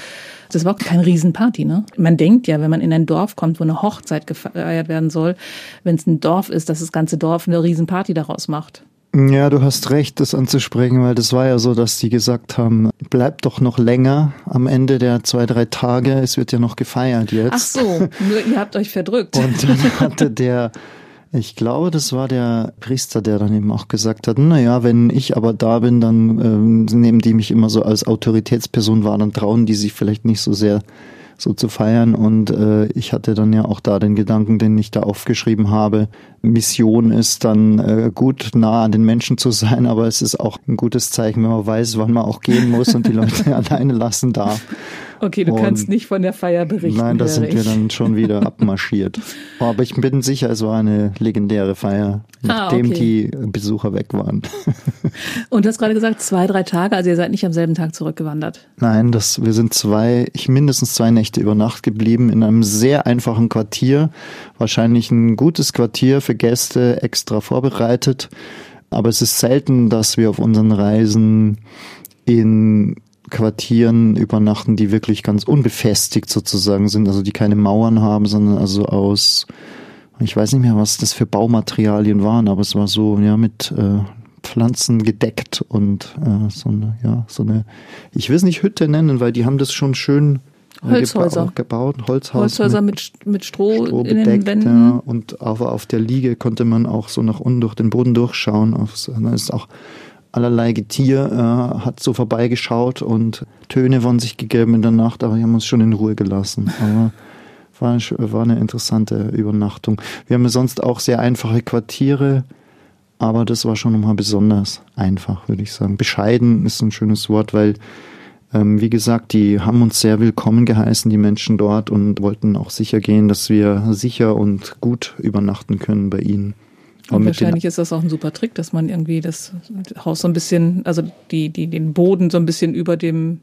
Das 0.51 0.63
war 0.63 0.75
auch 0.75 0.79
keine 0.79 1.05
Riesenparty, 1.05 1.65
ne? 1.65 1.83
Man 1.97 2.15
denkt 2.15 2.47
ja, 2.47 2.61
wenn 2.61 2.69
man 2.69 2.81
in 2.81 2.93
ein 2.93 3.05
Dorf 3.05 3.35
kommt, 3.35 3.59
wo 3.59 3.63
eine 3.63 3.81
Hochzeit 3.81 4.27
gefeiert 4.27 4.87
werden 4.87 5.09
soll, 5.09 5.35
wenn 5.83 5.95
es 5.95 6.07
ein 6.07 6.19
Dorf 6.19 6.49
ist, 6.49 6.69
dass 6.69 6.79
das 6.79 6.91
ganze 6.91 7.17
Dorf 7.17 7.47
eine 7.47 7.61
Riesenparty 7.61 8.13
daraus 8.13 8.47
macht. 8.47 8.83
Ja, 9.17 9.49
du 9.49 9.63
hast 9.63 9.89
recht, 9.89 10.19
das 10.19 10.35
anzusprechen, 10.35 11.01
weil 11.01 11.15
das 11.15 11.33
war 11.33 11.47
ja 11.47 11.57
so, 11.57 11.73
dass 11.73 11.97
die 11.97 12.09
gesagt 12.09 12.59
haben, 12.59 12.91
bleib 13.09 13.41
doch 13.41 13.59
noch 13.59 13.79
länger 13.79 14.33
am 14.45 14.67
Ende 14.67 14.99
der 14.99 15.23
zwei, 15.23 15.47
drei 15.47 15.65
Tage, 15.65 16.13
es 16.13 16.37
wird 16.37 16.51
ja 16.51 16.59
noch 16.59 16.75
gefeiert 16.75 17.31
jetzt. 17.31 17.53
Ach 17.53 17.57
so, 17.57 18.09
nur 18.19 18.45
ihr 18.47 18.59
habt 18.59 18.75
euch 18.75 18.91
verdrückt. 18.91 19.35
Und 19.35 19.63
dann 19.63 19.77
hatte 19.99 20.29
der, 20.29 20.71
ich 21.31 21.55
glaube, 21.55 21.89
das 21.89 22.13
war 22.13 22.27
der 22.27 22.73
Priester, 22.79 23.23
der 23.23 23.39
dann 23.39 23.55
eben 23.55 23.71
auch 23.71 23.87
gesagt 23.87 24.27
hat, 24.27 24.37
na 24.37 24.59
ja, 24.59 24.83
wenn 24.83 25.09
ich 25.09 25.35
aber 25.35 25.51
da 25.51 25.79
bin, 25.79 25.99
dann 25.99 26.39
ähm, 26.39 26.85
nehmen 26.85 27.19
die 27.19 27.33
mich 27.33 27.49
immer 27.49 27.71
so 27.71 27.81
als 27.81 28.05
Autoritätsperson 28.05 29.03
wahr, 29.03 29.17
dann 29.17 29.33
trauen 29.33 29.65
die 29.65 29.73
sich 29.73 29.93
vielleicht 29.93 30.25
nicht 30.25 30.41
so 30.41 30.53
sehr 30.53 30.83
so 31.37 31.53
zu 31.53 31.69
feiern. 31.69 32.15
Und 32.15 32.49
äh, 32.49 32.87
ich 32.87 33.13
hatte 33.13 33.33
dann 33.33 33.53
ja 33.53 33.65
auch 33.65 33.79
da 33.79 33.99
den 33.99 34.15
Gedanken, 34.15 34.59
den 34.59 34.77
ich 34.77 34.91
da 34.91 35.01
aufgeschrieben 35.01 35.69
habe. 35.69 36.07
Mission 36.47 37.11
ist 37.11 37.43
dann 37.43 37.79
äh, 37.79 38.11
gut 38.13 38.51
nah 38.55 38.83
an 38.83 38.91
den 38.91 39.03
Menschen 39.03 39.37
zu 39.37 39.51
sein, 39.51 39.85
aber 39.85 40.07
es 40.07 40.21
ist 40.21 40.39
auch 40.39 40.57
ein 40.67 40.77
gutes 40.77 41.11
Zeichen, 41.11 41.43
wenn 41.43 41.51
man 41.51 41.65
weiß, 41.65 41.97
wann 41.97 42.11
man 42.11 42.25
auch 42.25 42.41
gehen 42.41 42.69
muss 42.69 42.93
und 42.95 43.07
die 43.07 43.13
Leute 43.13 43.55
alleine 43.55 43.93
lassen 43.93 44.33
darf. 44.33 44.61
Okay, 45.19 45.43
du 45.43 45.53
und 45.53 45.61
kannst 45.61 45.89
nicht 45.89 46.05
von 46.05 46.21
der 46.21 46.33
Feier 46.33 46.65
berichten. 46.65 46.99
Nein, 46.99 47.17
da 47.17 47.27
sind 47.27 47.51
wir 47.51 47.63
dann 47.63 47.89
schon 47.89 48.15
wieder 48.15 48.41
abmarschiert. 48.45 49.19
Aber 49.59 49.81
ich 49.83 49.95
bin 49.95 50.21
sicher, 50.21 50.49
es 50.49 50.61
war 50.61 50.79
eine 50.79 51.13
legendäre 51.19 51.75
Feier, 51.75 52.21
nachdem 52.41 52.87
ah, 52.87 52.89
okay. 52.89 52.99
die 52.99 53.31
Besucher 53.47 53.93
weg 53.93 54.13
waren. 54.13 54.43
Und 55.49 55.65
du 55.65 55.69
hast 55.69 55.79
gerade 55.79 55.93
gesagt, 55.93 56.21
zwei, 56.21 56.45
drei 56.45 56.63
Tage, 56.63 56.95
also 56.95 57.09
ihr 57.09 57.15
seid 57.15 57.31
nicht 57.31 57.45
am 57.45 57.53
selben 57.53 57.73
Tag 57.73 57.95
zurückgewandert. 57.95 58.67
Nein, 58.79 59.11
das, 59.11 59.43
wir 59.43 59.53
sind 59.53 59.73
zwei, 59.73 60.27
ich 60.33 60.49
mindestens 60.49 60.93
zwei 60.93 61.09
Nächte 61.09 61.41
über 61.41 61.55
Nacht 61.55 61.83
geblieben 61.83 62.29
in 62.29 62.43
einem 62.43 62.63
sehr 62.63 63.07
einfachen 63.07 63.49
Quartier. 63.49 64.11
Wahrscheinlich 64.57 65.09
ein 65.11 65.35
gutes 65.35 65.73
Quartier 65.73 66.21
für 66.21 66.35
Gäste 66.37 67.01
extra 67.01 67.41
vorbereitet. 67.41 68.29
Aber 68.89 69.09
es 69.09 69.21
ist 69.21 69.39
selten, 69.39 69.89
dass 69.89 70.17
wir 70.17 70.29
auf 70.29 70.39
unseren 70.39 70.71
Reisen 70.71 71.57
in 72.25 72.95
Quartieren 73.29 74.15
übernachten, 74.15 74.77
die 74.77 74.91
wirklich 74.91 75.23
ganz 75.23 75.43
unbefestigt 75.43 76.29
sozusagen 76.29 76.87
sind, 76.87 77.07
also 77.07 77.21
die 77.21 77.31
keine 77.31 77.55
Mauern 77.55 78.01
haben, 78.01 78.25
sondern 78.25 78.57
also 78.57 78.85
aus, 78.85 79.47
ich 80.19 80.35
weiß 80.35 80.53
nicht 80.53 80.61
mehr, 80.61 80.77
was 80.77 80.97
das 80.97 81.11
für 81.11 81.25
Baumaterialien 81.25 82.23
waren, 82.23 82.47
aber 82.47 82.61
es 82.61 82.75
war 82.75 82.87
so, 82.87 83.19
ja, 83.19 83.35
mit 83.35 83.73
äh, 83.77 83.99
Pflanzen 84.43 85.03
gedeckt 85.03 85.63
und 85.67 86.15
äh, 86.21 86.49
so 86.49 86.69
eine, 86.69 86.97
ja, 87.03 87.25
so 87.27 87.43
eine, 87.43 87.65
ich 88.13 88.29
will 88.29 88.37
es 88.37 88.43
nicht 88.43 88.63
Hütte 88.63 88.87
nennen, 88.87 89.19
weil 89.19 89.33
die 89.33 89.45
haben 89.45 89.57
das 89.57 89.73
schon 89.73 89.93
schön 89.93 90.39
Holzhäuser. 90.83 91.51
gebaut, 91.55 91.95
Holzhaus 92.07 92.41
Holzhäuser 92.41 92.81
mit, 92.81 93.11
mit, 93.25 93.45
Stroh, 93.45 93.85
Stroh 93.85 94.01
in 94.01 94.17
bedeckt, 94.17 94.27
den 94.27 94.45
Wänden. 94.45 94.89
Ja, 94.89 95.01
und 95.05 95.41
aber 95.41 95.71
auf 95.71 95.85
der 95.85 95.99
Liege 95.99 96.35
konnte 96.35 96.65
man 96.65 96.85
auch 96.85 97.09
so 97.09 97.21
nach 97.21 97.39
unten 97.39 97.61
durch 97.61 97.75
den 97.75 97.89
Boden 97.89 98.13
durchschauen. 98.13 98.75
Da 99.19 99.33
ist 99.33 99.53
auch 99.53 99.67
allerlei 100.31 100.73
Getier 100.73 101.31
äh, 101.31 101.85
hat 101.85 101.99
so 101.99 102.13
vorbeigeschaut 102.13 103.01
und 103.01 103.45
Töne 103.69 104.01
von 104.01 104.19
sich 104.19 104.37
gegeben 104.37 104.75
in 104.75 104.81
der 104.81 104.91
Nacht, 104.91 105.23
aber 105.23 105.35
wir 105.35 105.43
haben 105.43 105.53
uns 105.53 105.65
schon 105.65 105.81
in 105.81 105.93
Ruhe 105.93 106.15
gelassen. 106.15 106.71
Aber 106.79 107.11
war, 107.79 107.97
war 108.31 108.43
eine 108.43 108.59
interessante 108.59 109.29
Übernachtung. 109.29 110.01
Wir 110.27 110.35
haben 110.35 110.47
sonst 110.49 110.83
auch 110.83 110.99
sehr 110.99 111.19
einfache 111.19 111.61
Quartiere, 111.61 112.43
aber 113.19 113.45
das 113.45 113.65
war 113.65 113.75
schon 113.75 113.93
nochmal 113.93 114.15
besonders 114.15 114.81
einfach, 114.95 115.47
würde 115.47 115.63
ich 115.63 115.73
sagen. 115.73 115.97
Bescheiden 115.97 116.65
ist 116.65 116.81
ein 116.81 116.91
schönes 116.91 117.29
Wort, 117.29 117.53
weil 117.53 117.75
ähm, 118.53 118.79
wie 118.79 118.89
gesagt, 118.89 119.33
die 119.33 119.59
haben 119.59 119.81
uns 119.81 119.99
sehr 119.99 120.19
willkommen 120.19 120.65
geheißen, 120.65 121.11
die 121.11 121.17
Menschen 121.17 121.57
dort, 121.57 121.89
und 121.89 122.21
wollten 122.21 122.55
auch 122.55 122.69
sicher 122.69 122.99
gehen, 122.99 123.27
dass 123.27 123.49
wir 123.49 123.89
sicher 123.91 124.35
und 124.35 124.79
gut 124.79 125.15
übernachten 125.19 125.79
können 125.79 126.09
bei 126.09 126.19
ihnen. 126.19 126.53
Und 127.09 127.25
wahrscheinlich 127.25 127.65
ist 127.65 127.77
das 127.77 127.93
auch 127.93 128.01
ein 128.01 128.09
super 128.09 128.33
Trick, 128.33 128.53
dass 128.55 128.73
man 128.73 128.89
irgendwie 128.89 129.21
das 129.21 129.53
Haus 130.03 130.21
so 130.21 130.27
ein 130.27 130.33
bisschen, 130.33 130.85
also 130.85 131.03
die, 131.31 131.49
die, 131.49 131.67
den 131.67 131.93
Boden 131.93 132.29
so 132.29 132.37
ein 132.37 132.45
bisschen 132.45 132.73
über 132.73 132.97
dem 132.97 133.39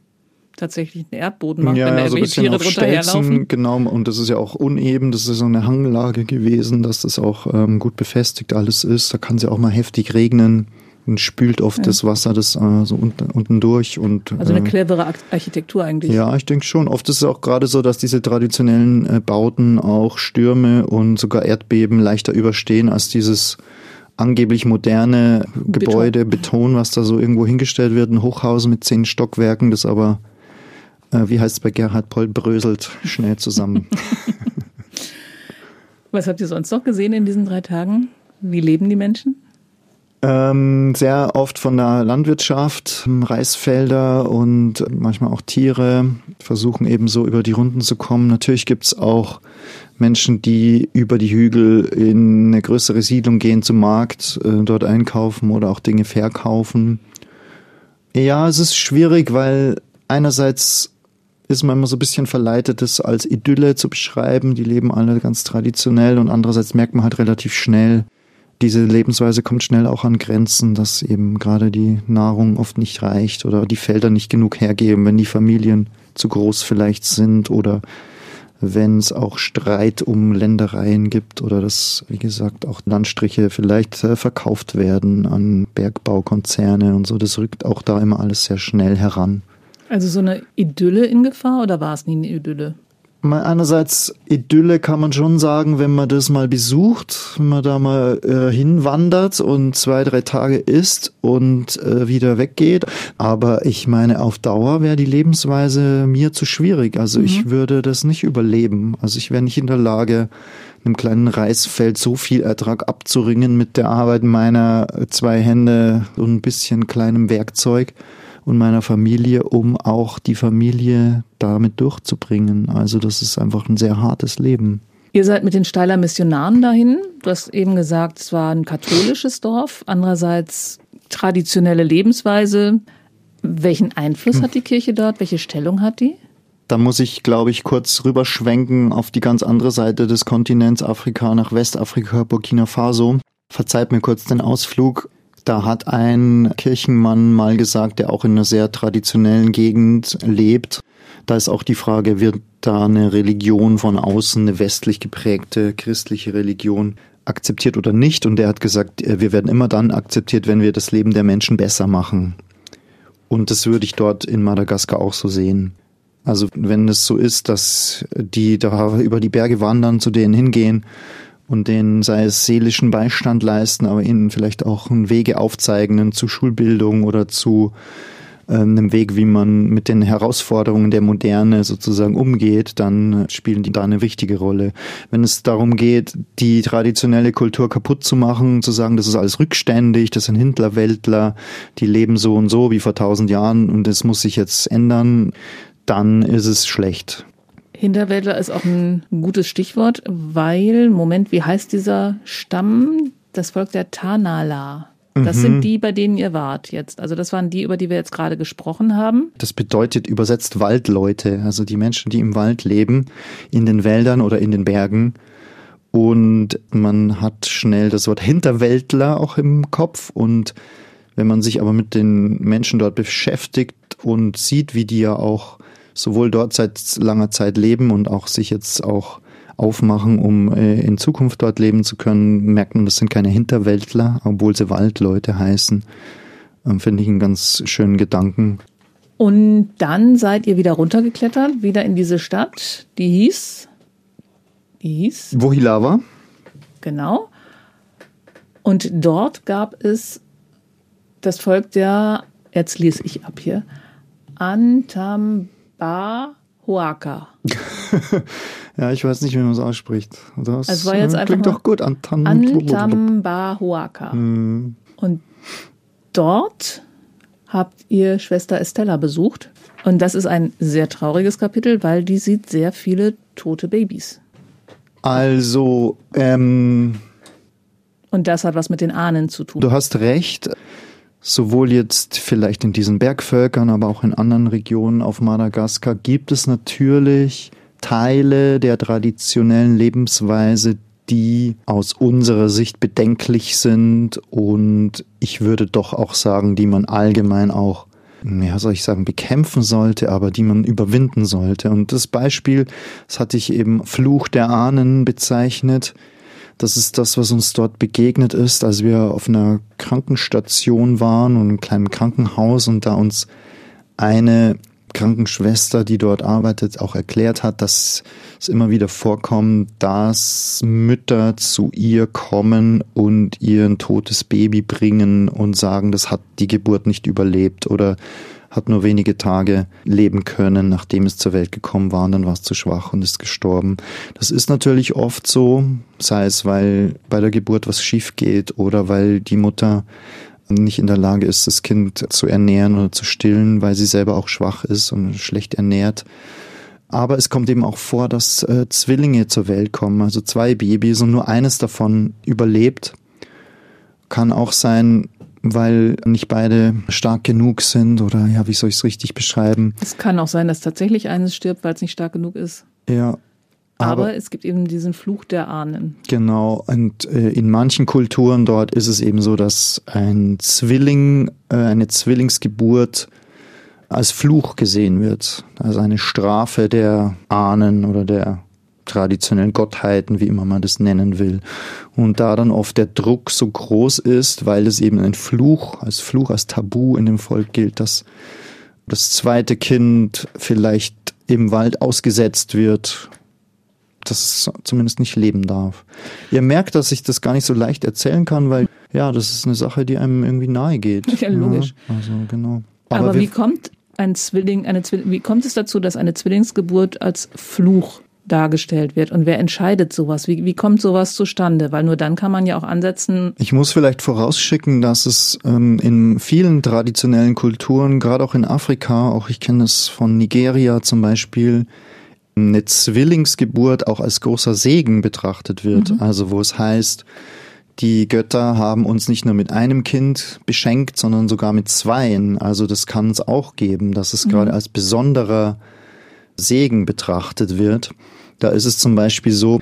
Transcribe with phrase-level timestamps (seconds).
[0.56, 3.48] tatsächlichen Erdboden macht, ja, wenn da so Tiere drunter Stelzen, herlaufen.
[3.48, 7.18] Genau, und das ist ja auch uneben, das ist so eine Hanglage gewesen, dass das
[7.18, 9.12] auch ähm, gut befestigt alles ist.
[9.12, 10.68] Da kann es ja auch mal heftig regnen
[11.06, 11.84] und spült oft ja.
[11.84, 16.12] das Wasser das äh, so unten, unten durch und also eine äh, clevere Architektur eigentlich.
[16.12, 16.88] Ja, ich denke schon.
[16.88, 21.44] Oft ist es auch gerade so, dass diese traditionellen äh, Bauten auch Stürme und sogar
[21.44, 23.58] Erdbeben leichter überstehen als dieses
[24.16, 25.72] angeblich moderne Beton.
[25.72, 30.20] Gebäude, Beton, was da so irgendwo hingestellt wird, ein Hochhaus mit zehn Stockwerken, das aber,
[31.10, 33.88] äh, wie heißt es bei Gerhard Poll, bröselt schnell zusammen.
[36.12, 38.08] was habt ihr sonst noch gesehen in diesen drei Tagen?
[38.40, 39.36] Wie leben die Menschen?
[40.26, 46.06] Ähm, sehr oft von der Landwirtschaft, Reisfelder und manchmal auch Tiere
[46.38, 48.28] versuchen eben so über die Runden zu kommen.
[48.28, 49.42] Natürlich gibt's auch
[49.98, 55.50] Menschen, die über die Hügel in eine größere Siedlung gehen zum Markt, äh, dort einkaufen
[55.50, 57.00] oder auch Dinge verkaufen.
[58.16, 59.76] Ja, es ist schwierig, weil
[60.08, 60.94] einerseits
[61.48, 64.54] ist man immer so ein bisschen verleitet, das als Idylle zu beschreiben.
[64.54, 68.06] Die leben alle ganz traditionell und andererseits merkt man halt relativ schnell,
[68.64, 73.44] diese Lebensweise kommt schnell auch an Grenzen, dass eben gerade die Nahrung oft nicht reicht
[73.44, 77.82] oder die Felder nicht genug hergeben, wenn die Familien zu groß vielleicht sind oder
[78.62, 84.16] wenn es auch Streit um Ländereien gibt oder dass, wie gesagt, auch Landstriche vielleicht äh,
[84.16, 87.18] verkauft werden an Bergbaukonzerne und so.
[87.18, 89.42] Das rückt auch da immer alles sehr schnell heran.
[89.90, 92.76] Also so eine Idylle in Gefahr oder war es nie eine Idylle?
[93.32, 98.20] Einerseits Idylle kann man schon sagen, wenn man das mal besucht, wenn man da mal
[98.22, 102.84] äh, hinwandert und zwei, drei Tage isst und äh, wieder weggeht.
[103.16, 106.98] Aber ich meine, auf Dauer wäre die Lebensweise mir zu schwierig.
[106.98, 107.24] Also mhm.
[107.24, 108.94] ich würde das nicht überleben.
[109.00, 110.28] Also ich wäre nicht in der Lage,
[110.84, 116.42] einem kleinen Reisfeld so viel Ertrag abzuringen mit der Arbeit meiner zwei Hände und ein
[116.42, 117.94] bisschen kleinem Werkzeug
[118.44, 122.68] und meiner Familie, um auch die Familie damit durchzubringen.
[122.68, 124.80] Also das ist einfach ein sehr hartes Leben.
[125.12, 126.98] Ihr seid mit den Steiler Missionaren dahin.
[127.22, 129.84] Du hast eben gesagt, es war ein katholisches Dorf.
[129.86, 130.78] Andererseits
[131.08, 132.80] traditionelle Lebensweise.
[133.42, 135.20] Welchen Einfluss hat die Kirche dort?
[135.20, 136.16] Welche Stellung hat die?
[136.66, 141.34] Da muss ich, glaube ich, kurz rüberschwenken auf die ganz andere Seite des Kontinents Afrika
[141.34, 143.18] nach Westafrika, Burkina Faso.
[143.50, 145.10] Verzeiht mir kurz den Ausflug.
[145.44, 150.80] Da hat ein Kirchenmann mal gesagt, der auch in einer sehr traditionellen Gegend lebt.
[151.26, 156.32] Da ist auch die Frage, wird da eine Religion von außen, eine westlich geprägte christliche
[156.32, 158.24] Religion akzeptiert oder nicht?
[158.26, 161.24] Und der hat gesagt, äh, wir werden immer dann akzeptiert, wenn wir das Leben der
[161.24, 162.34] Menschen besser machen.
[163.28, 165.74] Und das würde ich dort in Madagaskar auch so sehen.
[166.24, 170.86] Also wenn es so ist, dass die da über die Berge wandern, zu denen hingehen
[171.48, 177.04] und denen sei es seelischen Beistand leisten, aber ihnen vielleicht auch Wege aufzeigen zu Schulbildung
[177.04, 177.72] oder zu
[178.48, 183.72] äh, einem Weg, wie man mit den Herausforderungen der Moderne sozusagen umgeht, dann spielen die
[183.72, 184.72] da eine wichtige Rolle.
[185.10, 189.38] Wenn es darum geht, die traditionelle Kultur kaputt zu machen, zu sagen, das ist alles
[189.40, 191.34] rückständig, das sind Hintlerweltler,
[191.78, 195.32] die leben so und so wie vor tausend Jahren und es muss sich jetzt ändern,
[195.86, 197.26] dann ist es schlecht.
[197.76, 203.12] Hinterwäldler ist auch ein gutes Stichwort, weil, Moment, wie heißt dieser Stamm?
[203.32, 204.90] Das Volk der Tanala.
[205.14, 205.40] Das mhm.
[205.40, 207.00] sind die, bei denen ihr wart jetzt.
[207.00, 209.30] Also das waren die, über die wir jetzt gerade gesprochen haben.
[209.38, 213.06] Das bedeutet übersetzt Waldleute, also die Menschen, die im Wald leben,
[213.52, 215.14] in den Wäldern oder in den Bergen.
[215.92, 220.10] Und man hat schnell das Wort Hinterwäldler auch im Kopf.
[220.12, 220.54] Und
[221.14, 225.58] wenn man sich aber mit den Menschen dort beschäftigt und sieht, wie die ja auch
[225.94, 229.20] sowohl dort seit langer Zeit leben und auch sich jetzt auch
[229.56, 234.20] aufmachen, um äh, in Zukunft dort leben zu können, merkt man, das sind keine Hinterwäldler,
[234.24, 235.84] obwohl sie Waldleute heißen.
[236.66, 238.58] Ähm, Finde ich einen ganz schönen Gedanken.
[239.16, 243.68] Und dann seid ihr wieder runtergeklettert, wieder in diese Stadt, die hieß.
[244.82, 245.36] Die hieß.
[245.38, 246.00] Wohilava.
[246.80, 247.28] Genau.
[248.62, 250.20] Und dort gab es
[251.20, 253.64] das Volk der, jetzt lese ich ab hier,
[254.34, 255.48] Antam
[255.84, 257.28] Antambahuaca.
[258.76, 260.16] ja, ich weiß nicht, wie man es ausspricht.
[260.36, 261.80] Das es war jetzt klingt doch gut.
[261.80, 264.12] Antam Antambahuaca.
[264.12, 264.76] Hm.
[264.96, 265.22] Und
[266.12, 266.82] dort
[267.48, 269.50] habt ihr Schwester Estella besucht.
[269.84, 274.20] Und das ist ein sehr trauriges Kapitel, weil die sieht sehr viele tote Babys.
[275.02, 276.94] Also, ähm.
[278.10, 279.60] Und das hat was mit den Ahnen zu tun.
[279.60, 280.48] Du hast recht
[281.24, 286.46] sowohl jetzt vielleicht in diesen Bergvölkern, aber auch in anderen Regionen auf Madagaskar gibt es
[286.46, 290.76] natürlich Teile der traditionellen Lebensweise,
[291.08, 297.50] die aus unserer Sicht bedenklich sind und ich würde doch auch sagen, die man allgemein
[297.50, 297.86] auch
[298.22, 301.70] ja, soll ich sagen, bekämpfen sollte, aber die man überwinden sollte.
[301.70, 302.64] Und das Beispiel,
[303.06, 305.92] das hatte ich eben Fluch der Ahnen bezeichnet.
[306.58, 311.48] Das ist das, was uns dort begegnet ist, als wir auf einer Krankenstation waren und
[311.48, 313.26] einem kleinen Krankenhaus und da uns
[313.96, 314.56] eine
[314.94, 318.04] Krankenschwester, die dort arbeitet, auch erklärt hat, dass
[318.40, 325.28] es immer wieder vorkommt, dass Mütter zu ihr kommen und ihr ein totes Baby bringen
[325.28, 327.96] und sagen, das hat die Geburt nicht überlebt oder
[328.54, 332.34] hat nur wenige Tage leben können, nachdem es zur Welt gekommen war und dann war
[332.34, 333.76] es zu schwach und ist gestorben.
[334.14, 335.64] Das ist natürlich oft so,
[335.98, 339.84] sei es, weil bei der Geburt was schief geht oder weil die Mutter
[340.48, 344.16] nicht in der Lage ist, das Kind zu ernähren oder zu stillen, weil sie selber
[344.16, 346.04] auch schwach ist und schlecht ernährt.
[346.88, 351.00] Aber es kommt eben auch vor, dass äh, Zwillinge zur Welt kommen, also zwei Babys
[351.00, 352.94] und nur eines davon überlebt.
[354.08, 355.08] Kann auch sein,
[355.44, 359.74] weil nicht beide stark genug sind oder ja, wie soll ich es richtig beschreiben?
[359.80, 362.64] Es kann auch sein, dass tatsächlich eines stirbt, weil es nicht stark genug ist.
[362.88, 363.18] Ja.
[363.76, 365.96] Aber, aber es gibt eben diesen Fluch der Ahnen.
[366.08, 366.64] Genau.
[366.66, 371.88] Und äh, in manchen Kulturen dort ist es eben so, dass ein Zwilling, äh, eine
[371.88, 373.08] Zwillingsgeburt
[373.88, 375.44] als Fluch gesehen wird.
[375.58, 378.43] Also eine Strafe der Ahnen oder der
[378.84, 381.40] traditionellen Gottheiten, wie immer man das nennen will.
[381.96, 386.00] Und da dann oft der Druck so groß ist, weil es eben ein Fluch, als
[386.00, 388.04] Fluch, als Tabu in dem Volk gilt, dass
[388.86, 390.94] das zweite Kind vielleicht
[391.26, 393.08] im Wald ausgesetzt wird,
[394.04, 395.84] dass es zumindest nicht leben darf.
[396.30, 399.46] Ihr merkt, dass ich das gar nicht so leicht erzählen kann, weil ja, das ist
[399.46, 401.06] eine Sache, die einem irgendwie nahe geht.
[401.20, 401.74] Ja, logisch.
[401.88, 402.62] Ja, also genau.
[402.90, 407.02] Aber, Aber wie kommt ein Zwilling, eine Zwilling, wie kommt es dazu, dass eine Zwillingsgeburt
[407.02, 409.12] als Fluch dargestellt wird.
[409.12, 410.28] Und wer entscheidet sowas?
[410.28, 411.72] Wie, wie kommt sowas zustande?
[411.72, 413.34] Weil nur dann kann man ja auch ansetzen.
[413.38, 419.10] Ich muss vielleicht vorausschicken, dass es ähm, in vielen traditionellen Kulturen, gerade auch in Afrika,
[419.10, 421.66] auch ich kenne es von Nigeria zum Beispiel,
[422.36, 425.90] eine Zwillingsgeburt auch als großer Segen betrachtet wird.
[425.90, 426.00] Mhm.
[426.00, 427.04] Also wo es heißt,
[427.80, 432.38] die Götter haben uns nicht nur mit einem Kind beschenkt, sondern sogar mit zweien.
[432.38, 434.30] Also das kann es auch geben, dass es mhm.
[434.30, 435.58] gerade als besonderer
[436.36, 437.90] Segen betrachtet wird.
[438.38, 439.60] Da ist es zum Beispiel so,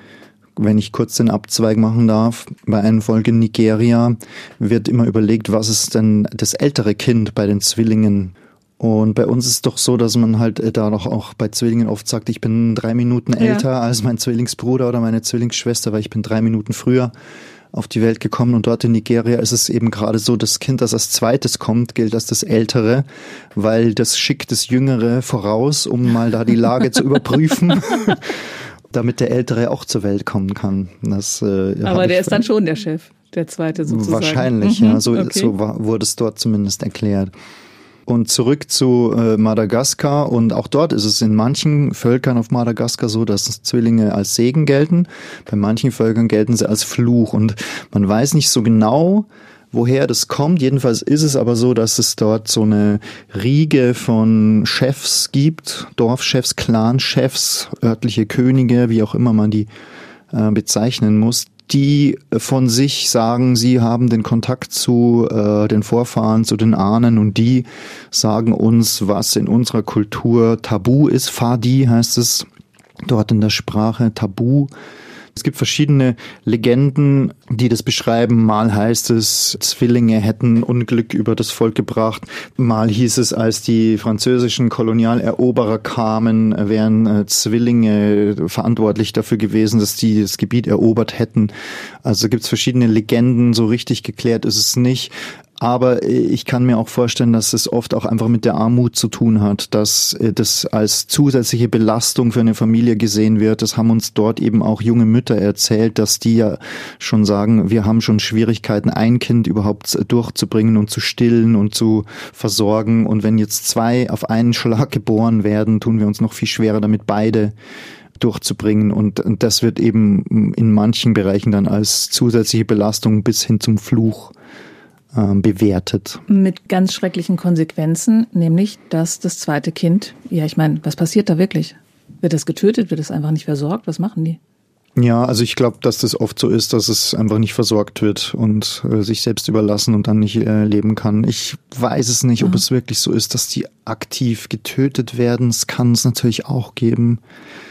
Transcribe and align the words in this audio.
wenn 0.57 0.79
ich 0.79 0.93
kurz 0.93 1.17
den 1.17 1.31
Abzweig 1.31 1.77
machen 1.77 2.09
darf, 2.09 2.47
bei 2.67 2.81
einer 2.81 3.01
Folge 3.01 3.31
in 3.31 3.39
Nigeria 3.39 4.17
wird 4.59 4.89
immer 4.89 5.07
überlegt, 5.07 5.51
was 5.51 5.69
ist 5.69 5.95
denn 5.95 6.29
das 6.35 6.55
ältere 6.55 6.95
Kind 6.95 7.35
bei 7.35 7.47
den 7.47 7.61
Zwillingen? 7.61 8.35
Und 8.83 9.15
bei 9.15 9.27
uns 9.27 9.47
ist 9.47 9.53
es 9.53 9.63
doch 9.63 9.79
so, 9.79 9.97
dass 9.97 10.17
man 10.17 10.41
halt 10.41 10.59
äh, 10.59 10.73
da 10.73 10.91
doch 10.91 11.07
auch 11.07 11.35
bei 11.35 11.49
Zwillingen 11.49 11.89
oft 11.89 12.09
sagt, 12.09 12.29
ich 12.29 12.41
bin 12.41 12.75
drei 12.75 12.95
Minuten 12.95 13.33
älter 13.33 13.71
ja. 13.71 13.81
als 13.81 14.03
mein 14.03 14.19
Zwillingsbruder 14.19 14.89
oder 14.89 15.01
meine 15.01 15.23
Zwillingsschwester, 15.23 15.93
weil 15.93 16.01
ich 16.01 16.11
bin 16.11 16.23
drei 16.23 16.43
Minuten 16.43 16.73
früher 16.73 17.13
auf 17.71 17.89
die 17.89 18.03
Welt 18.03 18.21
gekommen 18.21 18.55
und 18.55 18.67
dort 18.67 18.85
in 18.85 18.93
Nigeria 18.93 19.39
ist 19.39 19.53
es 19.53 19.69
eben 19.69 19.91
gerade 19.91 20.19
so, 20.19 20.37
das 20.37 20.59
Kind, 20.59 20.83
das 20.83 20.93
als 20.93 21.11
zweites 21.11 21.59
kommt, 21.59 21.95
gilt 21.95 22.13
als 22.13 22.27
das 22.27 22.43
Ältere, 22.43 23.05
weil 23.55 23.95
das 23.95 24.19
schickt 24.19 24.51
das 24.51 24.69
Jüngere 24.69 25.23
voraus, 25.23 25.87
um 25.87 26.13
mal 26.13 26.31
da 26.31 26.45
die 26.45 26.57
Lage 26.57 26.91
zu 26.91 27.03
überprüfen. 27.05 27.81
Damit 28.93 29.21
der 29.21 29.31
Ältere 29.31 29.71
auch 29.71 29.85
zur 29.85 30.03
Welt 30.03 30.27
kommen 30.27 30.55
kann. 30.55 30.89
Das, 31.03 31.43
äh, 31.43 31.83
Aber 31.83 32.07
der 32.07 32.21
ist 32.21 32.31
dann 32.31 32.43
schon 32.43 32.65
der 32.67 32.77
Chef, 32.77 33.11
der 33.35 33.47
Zweite 33.47 33.85
sozusagen. 33.85 34.15
Wahrscheinlich, 34.15 34.81
mhm, 34.81 34.87
ja. 34.87 35.01
So, 35.01 35.13
okay. 35.13 35.31
so 35.33 35.59
wurde 35.59 36.05
es 36.05 36.17
dort 36.17 36.39
zumindest 36.39 36.83
erklärt. 36.83 37.31
Und 38.05 38.29
zurück 38.29 38.69
zu 38.69 39.15
äh, 39.17 39.37
Madagaskar. 39.37 40.31
Und 40.33 40.53
auch 40.53 40.67
dort 40.67 40.93
ist 40.93 41.05
es 41.05 41.23
in 41.23 41.35
manchen 41.35 41.95
Völkern 41.95 42.37
auf 42.37 42.51
Madagaskar 42.51 43.09
so, 43.09 43.25
dass 43.25 43.63
Zwillinge 43.63 44.15
als 44.15 44.35
Segen 44.35 44.67
gelten. 44.67 45.07
Bei 45.49 45.57
manchen 45.57 45.93
Völkern 45.93 46.27
gelten 46.29 46.57
sie 46.57 46.69
als 46.69 46.83
Fluch. 46.83 47.33
Und 47.33 47.55
man 47.93 48.07
weiß 48.07 48.35
nicht 48.35 48.51
so 48.51 48.63
genau, 48.63 49.27
woher 49.73 50.07
das 50.07 50.29
kommt. 50.29 50.63
Jedenfalls 50.63 51.03
ist 51.03 51.23
es 51.23 51.35
aber 51.35 51.57
so, 51.57 51.75
dass 51.75 51.99
es 51.99 52.17
dort 52.17 52.49
so 52.49 52.63
eine 52.63 53.01
Riege 53.35 53.95
von 53.95 54.63
Chefs 54.67 55.31
gibt, 55.33 55.89
Dorfchefs, 55.97 56.57
Clanchefs, 56.57 57.69
örtliche 57.83 58.27
Könige, 58.27 58.89
wie 58.91 59.03
auch 59.03 59.15
immer 59.15 59.33
man 59.33 59.51
die 59.51 59.67
äh, 60.33 60.51
bezeichnen 60.51 61.19
muss, 61.19 61.47
die 61.71 62.19
von 62.37 62.69
sich 62.69 63.09
sagen, 63.09 63.57
sie 63.57 63.81
haben 63.81 64.11
den 64.11 64.23
Kontakt 64.23 64.73
zu 64.73 65.27
äh, 65.31 65.69
den 65.69 65.83
Vorfahren, 65.83 66.45
zu 66.45 66.57
den 66.57 66.75
Ahnen 66.75 67.19
und 67.19 67.39
die 67.39 67.65
sagen 68.11 68.53
uns, 68.53 69.07
was 69.09 69.37
in 69.37 69.49
unserer 69.49 69.83
Kultur 69.83 70.61
Tabu 70.61 71.09
ist. 71.09 71.31
Fadi 71.31 71.87
heißt 71.89 72.19
es 72.19 72.47
dort 73.07 73.33
in 73.33 73.41
der 73.41 73.51
Sprache, 73.51 74.13
Tabu 74.15 74.67
es 75.35 75.43
gibt 75.43 75.57
verschiedene 75.57 76.17
Legenden, 76.45 77.33
die 77.49 77.71
das 77.71 77.83
beschreiben. 77.83 78.45
Mal 78.45 78.75
heißt 78.75 79.11
es, 79.11 79.57
Zwillinge 79.61 80.21
hätten 80.21 80.63
Unglück 80.63 81.15
über 81.15 81.35
das 81.35 81.51
Volk 81.51 81.75
gebracht. 81.75 82.23
Mal 82.57 82.91
hieß 82.91 83.17
es, 83.19 83.33
als 83.33 83.63
die 83.63 83.97
französischen 83.97 84.69
Kolonialeroberer 84.69 85.79
kamen, 85.79 86.55
wären 86.69 87.07
äh, 87.07 87.27
Zwillinge 87.27 88.37
verantwortlich 88.47 89.13
dafür 89.13 89.39
gewesen, 89.39 89.81
dass 89.81 89.97
die 89.97 90.21
das 90.21 90.37
Gebiet 90.37 90.67
erobert 90.67 91.19
hätten. 91.19 91.49
Also 92.03 92.29
gibt 92.29 92.43
es 92.43 92.49
verschiedene 92.49 92.87
Legenden. 92.87 93.55
So 93.55 93.67
richtig 93.67 94.03
geklärt 94.03 94.45
ist 94.45 94.59
es 94.59 94.77
nicht. 94.77 95.13
Aber 95.63 96.03
ich 96.03 96.45
kann 96.45 96.67
mir 96.67 96.77
auch 96.77 96.89
vorstellen, 96.89 97.33
dass 97.33 97.53
es 97.53 97.73
oft 97.73 97.95
auch 97.95 98.05
einfach 98.05 98.27
mit 98.27 98.45
der 98.45 98.57
Armut 98.57 98.97
zu 98.97 99.07
tun 99.07 99.41
hat, 99.41 99.73
dass 99.77 100.13
äh, 100.15 100.33
das 100.33 100.67
als 100.67 101.07
zusätzliche 101.07 101.69
Belastung 101.69 102.33
für 102.33 102.41
eine 102.41 102.55
Familie 102.55 102.97
gesehen 102.97 103.39
wird. 103.39 103.63
Das 103.63 103.77
haben 103.77 103.91
uns 103.91 104.13
dort 104.13 104.41
eben 104.41 104.61
auch 104.61 104.83
junge 104.83 105.05
Mütter 105.05 105.37
erzählt, 105.37 106.01
dass 106.01 106.19
die 106.19 106.35
ja 106.35 106.59
schon 106.99 107.25
sagen, 107.25 107.71
wir 107.71 107.85
haben 107.85 108.01
schon 108.01 108.19
Schwierigkeiten, 108.19 108.91
ein 108.91 109.21
Kind 109.21 109.47
überhaupt 109.47 109.97
durchzubringen 110.09 110.77
und 110.77 110.91
zu 110.91 110.99
stillen 110.99 111.55
und 111.55 111.77
zu 111.77 112.07
versorgen. 112.33 113.07
Und 113.07 113.23
wenn 113.23 113.39
jetzt 113.39 113.69
zwei 113.69 114.11
auf 114.11 114.29
einen 114.29 114.55
Schlag 114.55 114.91
geboren 114.91 115.45
werden, 115.45 115.79
tun 115.79 116.01
wir 116.01 116.09
uns 116.09 116.21
noch 116.21 116.33
viel 116.33 116.49
schwerer 116.49 116.81
damit 116.81 117.07
beide 117.07 117.53
durchzubringen. 118.19 118.91
Und 118.91 119.23
das 119.25 119.63
wird 119.63 119.79
eben 119.79 120.25
in 120.57 120.73
manchen 120.73 121.15
Bereichen 121.15 121.53
dann 121.53 121.69
als 121.69 122.11
zusätzliche 122.11 122.65
Belastung 122.65 123.23
bis 123.23 123.45
hin 123.45 123.61
zum 123.61 123.79
Fluch 123.79 124.33
ähm, 125.17 125.43
bewertet. 125.43 126.21
Mit 126.27 126.69
ganz 126.69 126.93
schrecklichen 126.93 127.37
Konsequenzen, 127.37 128.27
nämlich, 128.33 128.79
dass 128.89 129.19
das 129.19 129.39
zweite 129.39 129.73
Kind, 129.73 130.15
ja, 130.31 130.45
ich 130.45 130.57
meine, 130.57 130.81
was 130.85 130.97
passiert 130.97 131.29
da 131.29 131.39
wirklich? 131.39 131.77
Wird 132.21 132.33
das 132.33 132.47
getötet? 132.47 132.91
Wird 132.91 133.01
das 133.01 133.11
einfach 133.11 133.31
nicht 133.31 133.45
versorgt? 133.45 133.87
Was 133.87 133.99
machen 133.99 134.25
die? 134.25 134.39
Ja, 134.95 135.25
also 135.25 135.43
ich 135.43 135.57
glaube, 135.57 135.79
dass 135.81 135.99
das 135.99 136.19
oft 136.21 136.39
so 136.39 136.51
ist, 136.51 136.75
dass 136.75 136.89
es 136.89 137.15
einfach 137.15 137.39
nicht 137.39 137.55
versorgt 137.55 138.03
wird 138.03 138.35
und 138.35 138.83
äh, 138.91 139.01
sich 139.01 139.23
selbst 139.23 139.49
überlassen 139.49 139.95
und 139.95 140.07
dann 140.07 140.19
nicht 140.19 140.37
äh, 140.37 140.65
leben 140.65 140.97
kann. 140.97 141.25
Ich 141.25 141.57
weiß 141.79 142.11
es 142.11 142.25
nicht, 142.25 142.45
ob 142.45 142.51
mhm. 142.51 142.57
es 142.57 142.71
wirklich 142.71 142.99
so 142.99 143.11
ist, 143.11 143.33
dass 143.33 143.49
die 143.49 143.67
aktiv 143.87 144.51
getötet 144.51 145.17
werden. 145.17 145.49
Es 145.49 145.67
kann 145.67 145.93
es 145.93 146.05
natürlich 146.05 146.45
auch 146.45 146.75
geben. 146.75 147.21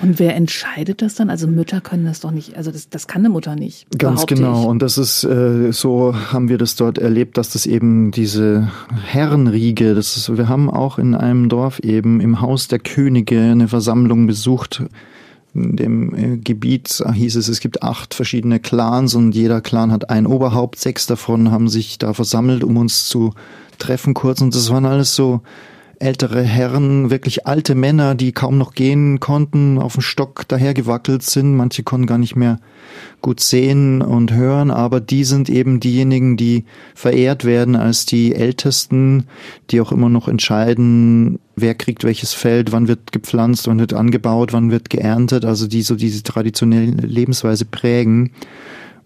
Und 0.01 0.17
wer 0.17 0.35
entscheidet 0.35 1.03
das 1.03 1.13
dann? 1.13 1.29
Also 1.29 1.45
Mütter 1.45 1.79
können 1.79 2.05
das 2.05 2.21
doch 2.21 2.31
nicht, 2.31 2.57
also 2.57 2.71
das, 2.71 2.89
das 2.89 3.05
kann 3.05 3.21
eine 3.21 3.29
Mutter 3.29 3.55
nicht. 3.55 3.85
Ganz 3.99 4.25
genau. 4.25 4.61
Ich. 4.63 4.67
Und 4.67 4.81
das 4.81 4.97
ist, 4.97 5.23
äh, 5.23 5.71
so 5.71 6.15
haben 6.15 6.49
wir 6.49 6.57
das 6.57 6.75
dort 6.75 6.97
erlebt, 6.97 7.37
dass 7.37 7.51
das 7.51 7.67
eben 7.67 8.09
diese 8.09 8.71
Herrenriege, 9.05 9.93
das 9.93 10.17
ist, 10.17 10.35
wir 10.35 10.49
haben 10.49 10.71
auch 10.71 10.97
in 10.97 11.13
einem 11.13 11.49
Dorf 11.49 11.79
eben 11.81 12.19
im 12.19 12.41
Haus 12.41 12.67
der 12.67 12.79
Könige 12.79 13.39
eine 13.39 13.67
Versammlung 13.67 14.25
besucht 14.25 14.83
in 15.53 15.75
dem 15.75 16.15
äh, 16.15 16.37
Gebiet 16.37 17.03
hieß 17.13 17.35
es, 17.35 17.47
es 17.47 17.59
gibt 17.59 17.83
acht 17.83 18.13
verschiedene 18.13 18.59
Clans 18.59 19.15
und 19.15 19.33
jeder 19.33 19.61
Clan 19.61 19.91
hat 19.91 20.09
ein 20.09 20.25
Oberhaupt. 20.25 20.79
Sechs 20.79 21.07
davon 21.07 21.51
haben 21.51 21.67
sich 21.67 21.97
da 21.97 22.13
versammelt, 22.13 22.63
um 22.63 22.77
uns 22.77 23.07
zu 23.07 23.33
treffen 23.77 24.13
kurz. 24.13 24.41
Und 24.41 24.55
das 24.55 24.69
waren 24.69 24.85
alles 24.85 25.15
so 25.15 25.41
ältere 26.01 26.41
Herren, 26.41 27.09
wirklich 27.09 27.45
alte 27.47 27.75
Männer, 27.75 28.15
die 28.15 28.31
kaum 28.31 28.57
noch 28.57 28.73
gehen 28.73 29.19
konnten, 29.19 29.77
auf 29.77 29.93
dem 29.93 30.01
Stock 30.01 30.47
dahergewackelt 30.47 31.23
sind. 31.23 31.55
Manche 31.55 31.83
konnten 31.83 32.07
gar 32.07 32.17
nicht 32.17 32.35
mehr 32.35 32.59
gut 33.21 33.39
sehen 33.39 34.01
und 34.01 34.33
hören, 34.33 34.71
aber 34.71 34.99
die 34.99 35.23
sind 35.23 35.49
eben 35.49 35.79
diejenigen, 35.79 36.37
die 36.37 36.65
verehrt 36.95 37.45
werden 37.45 37.75
als 37.75 38.05
die 38.05 38.35
Ältesten, 38.35 39.27
die 39.69 39.79
auch 39.79 39.91
immer 39.91 40.09
noch 40.09 40.27
entscheiden, 40.27 41.39
wer 41.55 41.75
kriegt 41.75 42.03
welches 42.03 42.33
Feld, 42.33 42.71
wann 42.71 42.87
wird 42.87 43.11
gepflanzt, 43.11 43.67
wann 43.67 43.79
wird 43.79 43.93
angebaut, 43.93 44.53
wann 44.53 44.71
wird 44.71 44.89
geerntet, 44.89 45.45
also 45.45 45.67
die 45.67 45.83
so 45.83 45.95
diese 45.95 46.23
traditionelle 46.23 46.91
Lebensweise 46.91 47.65
prägen 47.65 48.31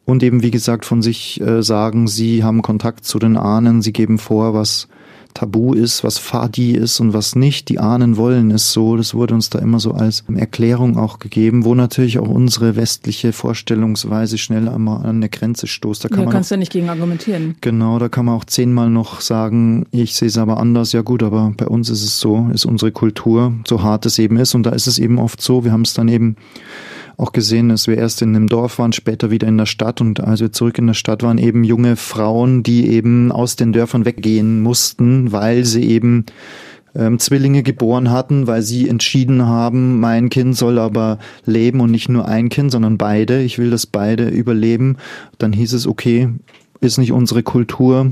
und 0.06 0.24
eben 0.24 0.43
wie 0.43 0.52
gesagt 0.52 0.86
von 0.86 1.02
sich 1.02 1.41
äh, 1.41 1.62
sagen, 1.62 2.08
sie 2.08 2.43
haben 2.43 2.62
Kontakt 2.62 3.06
zu 3.06 3.20
den 3.20 3.38
Ahnen, 3.38 3.82
sie 3.82 3.91
geben 3.91 4.18
vor, 4.18 4.54
was 4.54 4.88
tabu 5.36 5.73
ist, 5.73 6.03
was 6.03 6.17
Fadi 6.17 6.71
ist 6.71 6.99
und 6.99 7.13
was 7.13 7.36
nicht. 7.36 7.69
Die 7.69 7.77
Ahnen 7.77 8.17
wollen 8.17 8.49
es 8.49 8.71
so. 8.71 8.97
Das 8.97 9.13
wurde 9.13 9.36
uns 9.36 9.51
da 9.51 9.59
immer 9.59 9.79
so 9.79 9.91
als 9.91 10.23
Erklärung 10.33 10.97
auch 10.97 11.19
gegeben, 11.19 11.65
wo 11.65 11.75
natürlich 11.75 12.17
auch 12.17 12.29
unsere 12.29 12.75
westliche 12.75 13.33
Vorstellungsweise 13.33 14.38
schnell 14.38 14.67
einmal 14.67 15.05
an 15.05 15.17
eine 15.17 15.29
Grenze 15.29 15.67
stoßt. 15.67 16.05
Da 16.05 16.09
kann 16.09 16.19
ja, 16.19 16.25
man 16.25 16.33
kannst 16.33 16.49
du 16.49 16.55
ja 16.55 16.59
nicht 16.59 16.71
gegen 16.71 16.89
argumentieren. 16.89 17.55
Genau, 17.61 17.99
da 17.99 18.09
kann 18.09 18.25
man 18.25 18.36
auch 18.36 18.45
zehnmal 18.45 18.89
noch 18.89 19.21
sagen, 19.21 19.86
ich 19.91 20.15
sehe 20.15 20.29
es 20.29 20.38
aber 20.38 20.57
anders. 20.57 20.93
Ja 20.93 21.01
gut, 21.01 21.21
aber 21.21 21.53
bei 21.55 21.67
uns 21.67 21.89
ist 21.89 22.03
es 22.03 22.19
so, 22.19 22.49
ist 22.53 22.65
unsere 22.65 22.91
Kultur, 22.91 23.53
so 23.67 23.83
hart 23.83 24.05
es 24.05 24.17
eben 24.17 24.38
ist. 24.38 24.55
Und 24.55 24.63
da 24.63 24.71
ist 24.71 24.88
es 24.88 24.97
eben 24.97 25.19
oft 25.19 25.41
so, 25.41 25.65
wir 25.65 25.73
haben 25.73 25.83
es 25.83 25.93
dann 25.93 26.07
eben 26.07 26.38
auch 27.18 27.32
gesehen, 27.32 27.70
dass 27.70 27.88
wir 27.88 27.97
erst 27.97 28.22
in 28.22 28.36
einem 28.36 28.47
Dorf 28.47 28.80
waren, 28.80 28.93
später 28.93 29.32
wieder 29.32 29.47
in 29.47 29.57
der 29.57 29.66
Stadt 29.66 30.01
und 30.01 30.20
als 30.20 30.41
wir 30.41 30.51
zurück 30.51 30.78
in 30.78 30.88
der 30.88 30.93
Stadt 30.93 31.24
waren, 31.24 31.38
eben 31.38 31.63
junge 31.63 31.95
Frauen, 31.95 32.63
die 32.63 32.89
eben 32.89 33.32
aus 33.32 33.55
den 33.55 33.74
Dörfern 33.74 34.05
weggehen 34.05 34.61
mussten, 34.61 35.32
weil 35.32 35.66
sie 35.66 35.84
eben 35.84 36.26
ähm, 36.95 37.20
Zwillinge 37.20 37.63
geboren 37.63 38.11
hatten, 38.11 38.47
weil 38.47 38.61
sie 38.61 38.89
entschieden 38.89 39.45
haben, 39.45 39.99
mein 39.99 40.30
Kind 40.30 40.55
soll 40.55 40.80
aber 40.80 41.20
leben 41.45 41.82
und 41.82 41.91
nicht 41.91 42.09
nur 42.09 42.28
ein 42.28 42.49
Kind, 42.49 42.72
sondern 42.72 42.97
beide. 42.97 43.41
Ich 43.41 43.57
will, 43.57 43.70
dass 43.70 43.86
beide 43.86 44.30
überleben. 44.30 44.97
Dann 45.38 45.53
hieß 45.53 45.74
es, 45.74 45.88
okay, 45.88 46.30
ist 46.82 46.97
nicht 46.97 47.11
unsere 47.11 47.43
Kultur, 47.43 48.11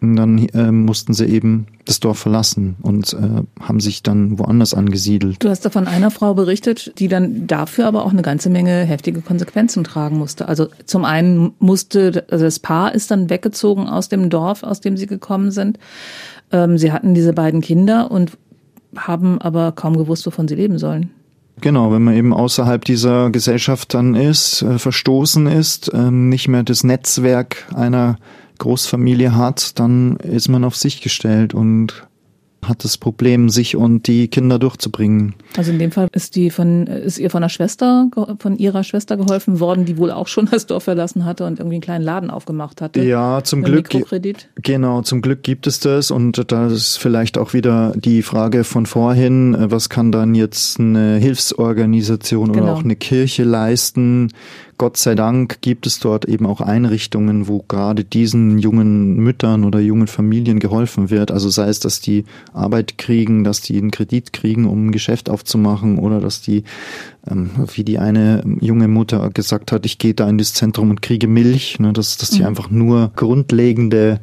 und 0.00 0.16
dann 0.16 0.38
äh, 0.48 0.70
mussten 0.70 1.14
sie 1.14 1.24
eben 1.26 1.66
das 1.86 2.00
Dorf 2.00 2.18
verlassen 2.18 2.76
und 2.82 3.14
äh, 3.14 3.42
haben 3.62 3.80
sich 3.80 4.02
dann 4.02 4.38
woanders 4.38 4.74
angesiedelt. 4.74 5.42
Du 5.42 5.48
hast 5.48 5.64
da 5.64 5.70
von 5.70 5.86
einer 5.86 6.10
Frau 6.10 6.34
berichtet, 6.34 6.92
die 6.98 7.08
dann 7.08 7.46
dafür 7.46 7.86
aber 7.86 8.04
auch 8.04 8.10
eine 8.10 8.22
ganze 8.22 8.50
Menge 8.50 8.84
heftige 8.84 9.22
Konsequenzen 9.22 9.84
tragen 9.84 10.18
musste. 10.18 10.48
Also 10.48 10.68
zum 10.84 11.04
einen 11.04 11.52
musste, 11.60 12.26
also 12.30 12.44
das 12.44 12.58
Paar 12.58 12.94
ist 12.94 13.10
dann 13.10 13.30
weggezogen 13.30 13.88
aus 13.88 14.08
dem 14.08 14.28
Dorf, 14.28 14.62
aus 14.62 14.80
dem 14.80 14.96
sie 14.96 15.06
gekommen 15.06 15.50
sind. 15.50 15.78
Ähm, 16.52 16.76
sie 16.76 16.92
hatten 16.92 17.14
diese 17.14 17.32
beiden 17.32 17.62
Kinder 17.62 18.10
und 18.10 18.32
haben 18.96 19.40
aber 19.40 19.72
kaum 19.72 19.96
gewusst, 19.96 20.26
wovon 20.26 20.46
sie 20.46 20.54
leben 20.56 20.78
sollen. 20.78 21.10
Genau, 21.62 21.90
wenn 21.90 22.04
man 22.04 22.14
eben 22.14 22.34
außerhalb 22.34 22.84
dieser 22.84 23.30
Gesellschaft 23.30 23.94
dann 23.94 24.14
ist, 24.14 24.60
äh, 24.60 24.78
verstoßen 24.78 25.46
ist, 25.46 25.88
äh, 25.88 26.10
nicht 26.10 26.48
mehr 26.48 26.62
das 26.62 26.84
Netzwerk 26.84 27.66
einer 27.74 28.18
Großfamilie 28.58 29.34
hat, 29.34 29.78
dann 29.78 30.16
ist 30.16 30.48
man 30.48 30.64
auf 30.64 30.76
sich 30.76 31.00
gestellt 31.00 31.54
und 31.54 32.06
hat 32.68 32.84
das 32.84 32.98
Problem, 32.98 33.48
sich 33.48 33.76
und 33.76 34.06
die 34.06 34.28
Kinder 34.28 34.58
durchzubringen. 34.58 35.34
Also 35.56 35.72
in 35.72 35.78
dem 35.78 35.92
Fall 35.92 36.08
ist 36.12 36.36
die 36.36 36.50
von, 36.50 36.86
ist 36.86 37.18
ihr 37.18 37.30
von 37.30 37.42
der 37.42 37.48
Schwester, 37.48 38.10
von 38.38 38.58
ihrer 38.58 38.84
Schwester 38.84 39.16
geholfen 39.16 39.60
worden, 39.60 39.84
die 39.84 39.98
wohl 39.98 40.10
auch 40.10 40.26
schon 40.26 40.48
das 40.50 40.66
Dorf 40.66 40.84
verlassen 40.84 41.24
hatte 41.24 41.46
und 41.46 41.58
irgendwie 41.58 41.76
einen 41.76 41.82
kleinen 41.82 42.04
Laden 42.04 42.30
aufgemacht 42.30 42.80
hatte. 42.80 43.02
Ja, 43.02 43.42
zum 43.42 43.62
Glück. 43.62 43.92
Mikrokredit. 43.92 44.48
Genau, 44.56 45.02
zum 45.02 45.22
Glück 45.22 45.42
gibt 45.42 45.66
es 45.66 45.80
das 45.80 46.10
und 46.10 46.50
da 46.50 46.66
ist 46.66 46.96
vielleicht 46.96 47.38
auch 47.38 47.52
wieder 47.52 47.92
die 47.96 48.22
Frage 48.22 48.64
von 48.64 48.86
vorhin, 48.86 49.56
was 49.58 49.88
kann 49.88 50.12
dann 50.12 50.34
jetzt 50.34 50.80
eine 50.80 51.16
Hilfsorganisation 51.16 52.52
genau. 52.52 52.64
oder 52.64 52.74
auch 52.74 52.84
eine 52.84 52.96
Kirche 52.96 53.44
leisten? 53.44 54.32
Gott 54.78 54.98
sei 54.98 55.14
Dank 55.14 55.62
gibt 55.62 55.86
es 55.86 56.00
dort 56.00 56.26
eben 56.26 56.44
auch 56.44 56.60
Einrichtungen, 56.60 57.48
wo 57.48 57.64
gerade 57.66 58.04
diesen 58.04 58.58
jungen 58.58 59.16
Müttern 59.16 59.64
oder 59.64 59.80
jungen 59.80 60.06
Familien 60.06 60.58
geholfen 60.58 61.08
wird. 61.08 61.30
Also 61.30 61.48
sei 61.48 61.68
es, 61.68 61.80
dass 61.80 62.00
die 62.00 62.24
Arbeit 62.52 62.98
kriegen, 62.98 63.42
dass 63.42 63.62
die 63.62 63.78
einen 63.78 63.90
Kredit 63.90 64.34
kriegen, 64.34 64.66
um 64.66 64.88
ein 64.88 64.92
Geschäft 64.92 65.30
aufzumachen 65.30 65.98
oder 65.98 66.20
dass 66.20 66.42
die, 66.42 66.64
ähm, 67.30 67.50
wie 67.74 67.84
die 67.84 67.98
eine 67.98 68.44
junge 68.60 68.88
Mutter 68.88 69.30
gesagt 69.30 69.72
hat, 69.72 69.86
ich 69.86 69.98
gehe 69.98 70.14
da 70.14 70.28
in 70.28 70.36
das 70.36 70.52
Zentrum 70.52 70.90
und 70.90 71.00
kriege 71.00 71.26
Milch, 71.26 71.78
ne, 71.78 71.94
dass, 71.94 72.18
dass 72.18 72.30
die 72.30 72.40
mhm. 72.40 72.48
einfach 72.48 72.70
nur 72.70 73.12
grundlegende 73.16 74.20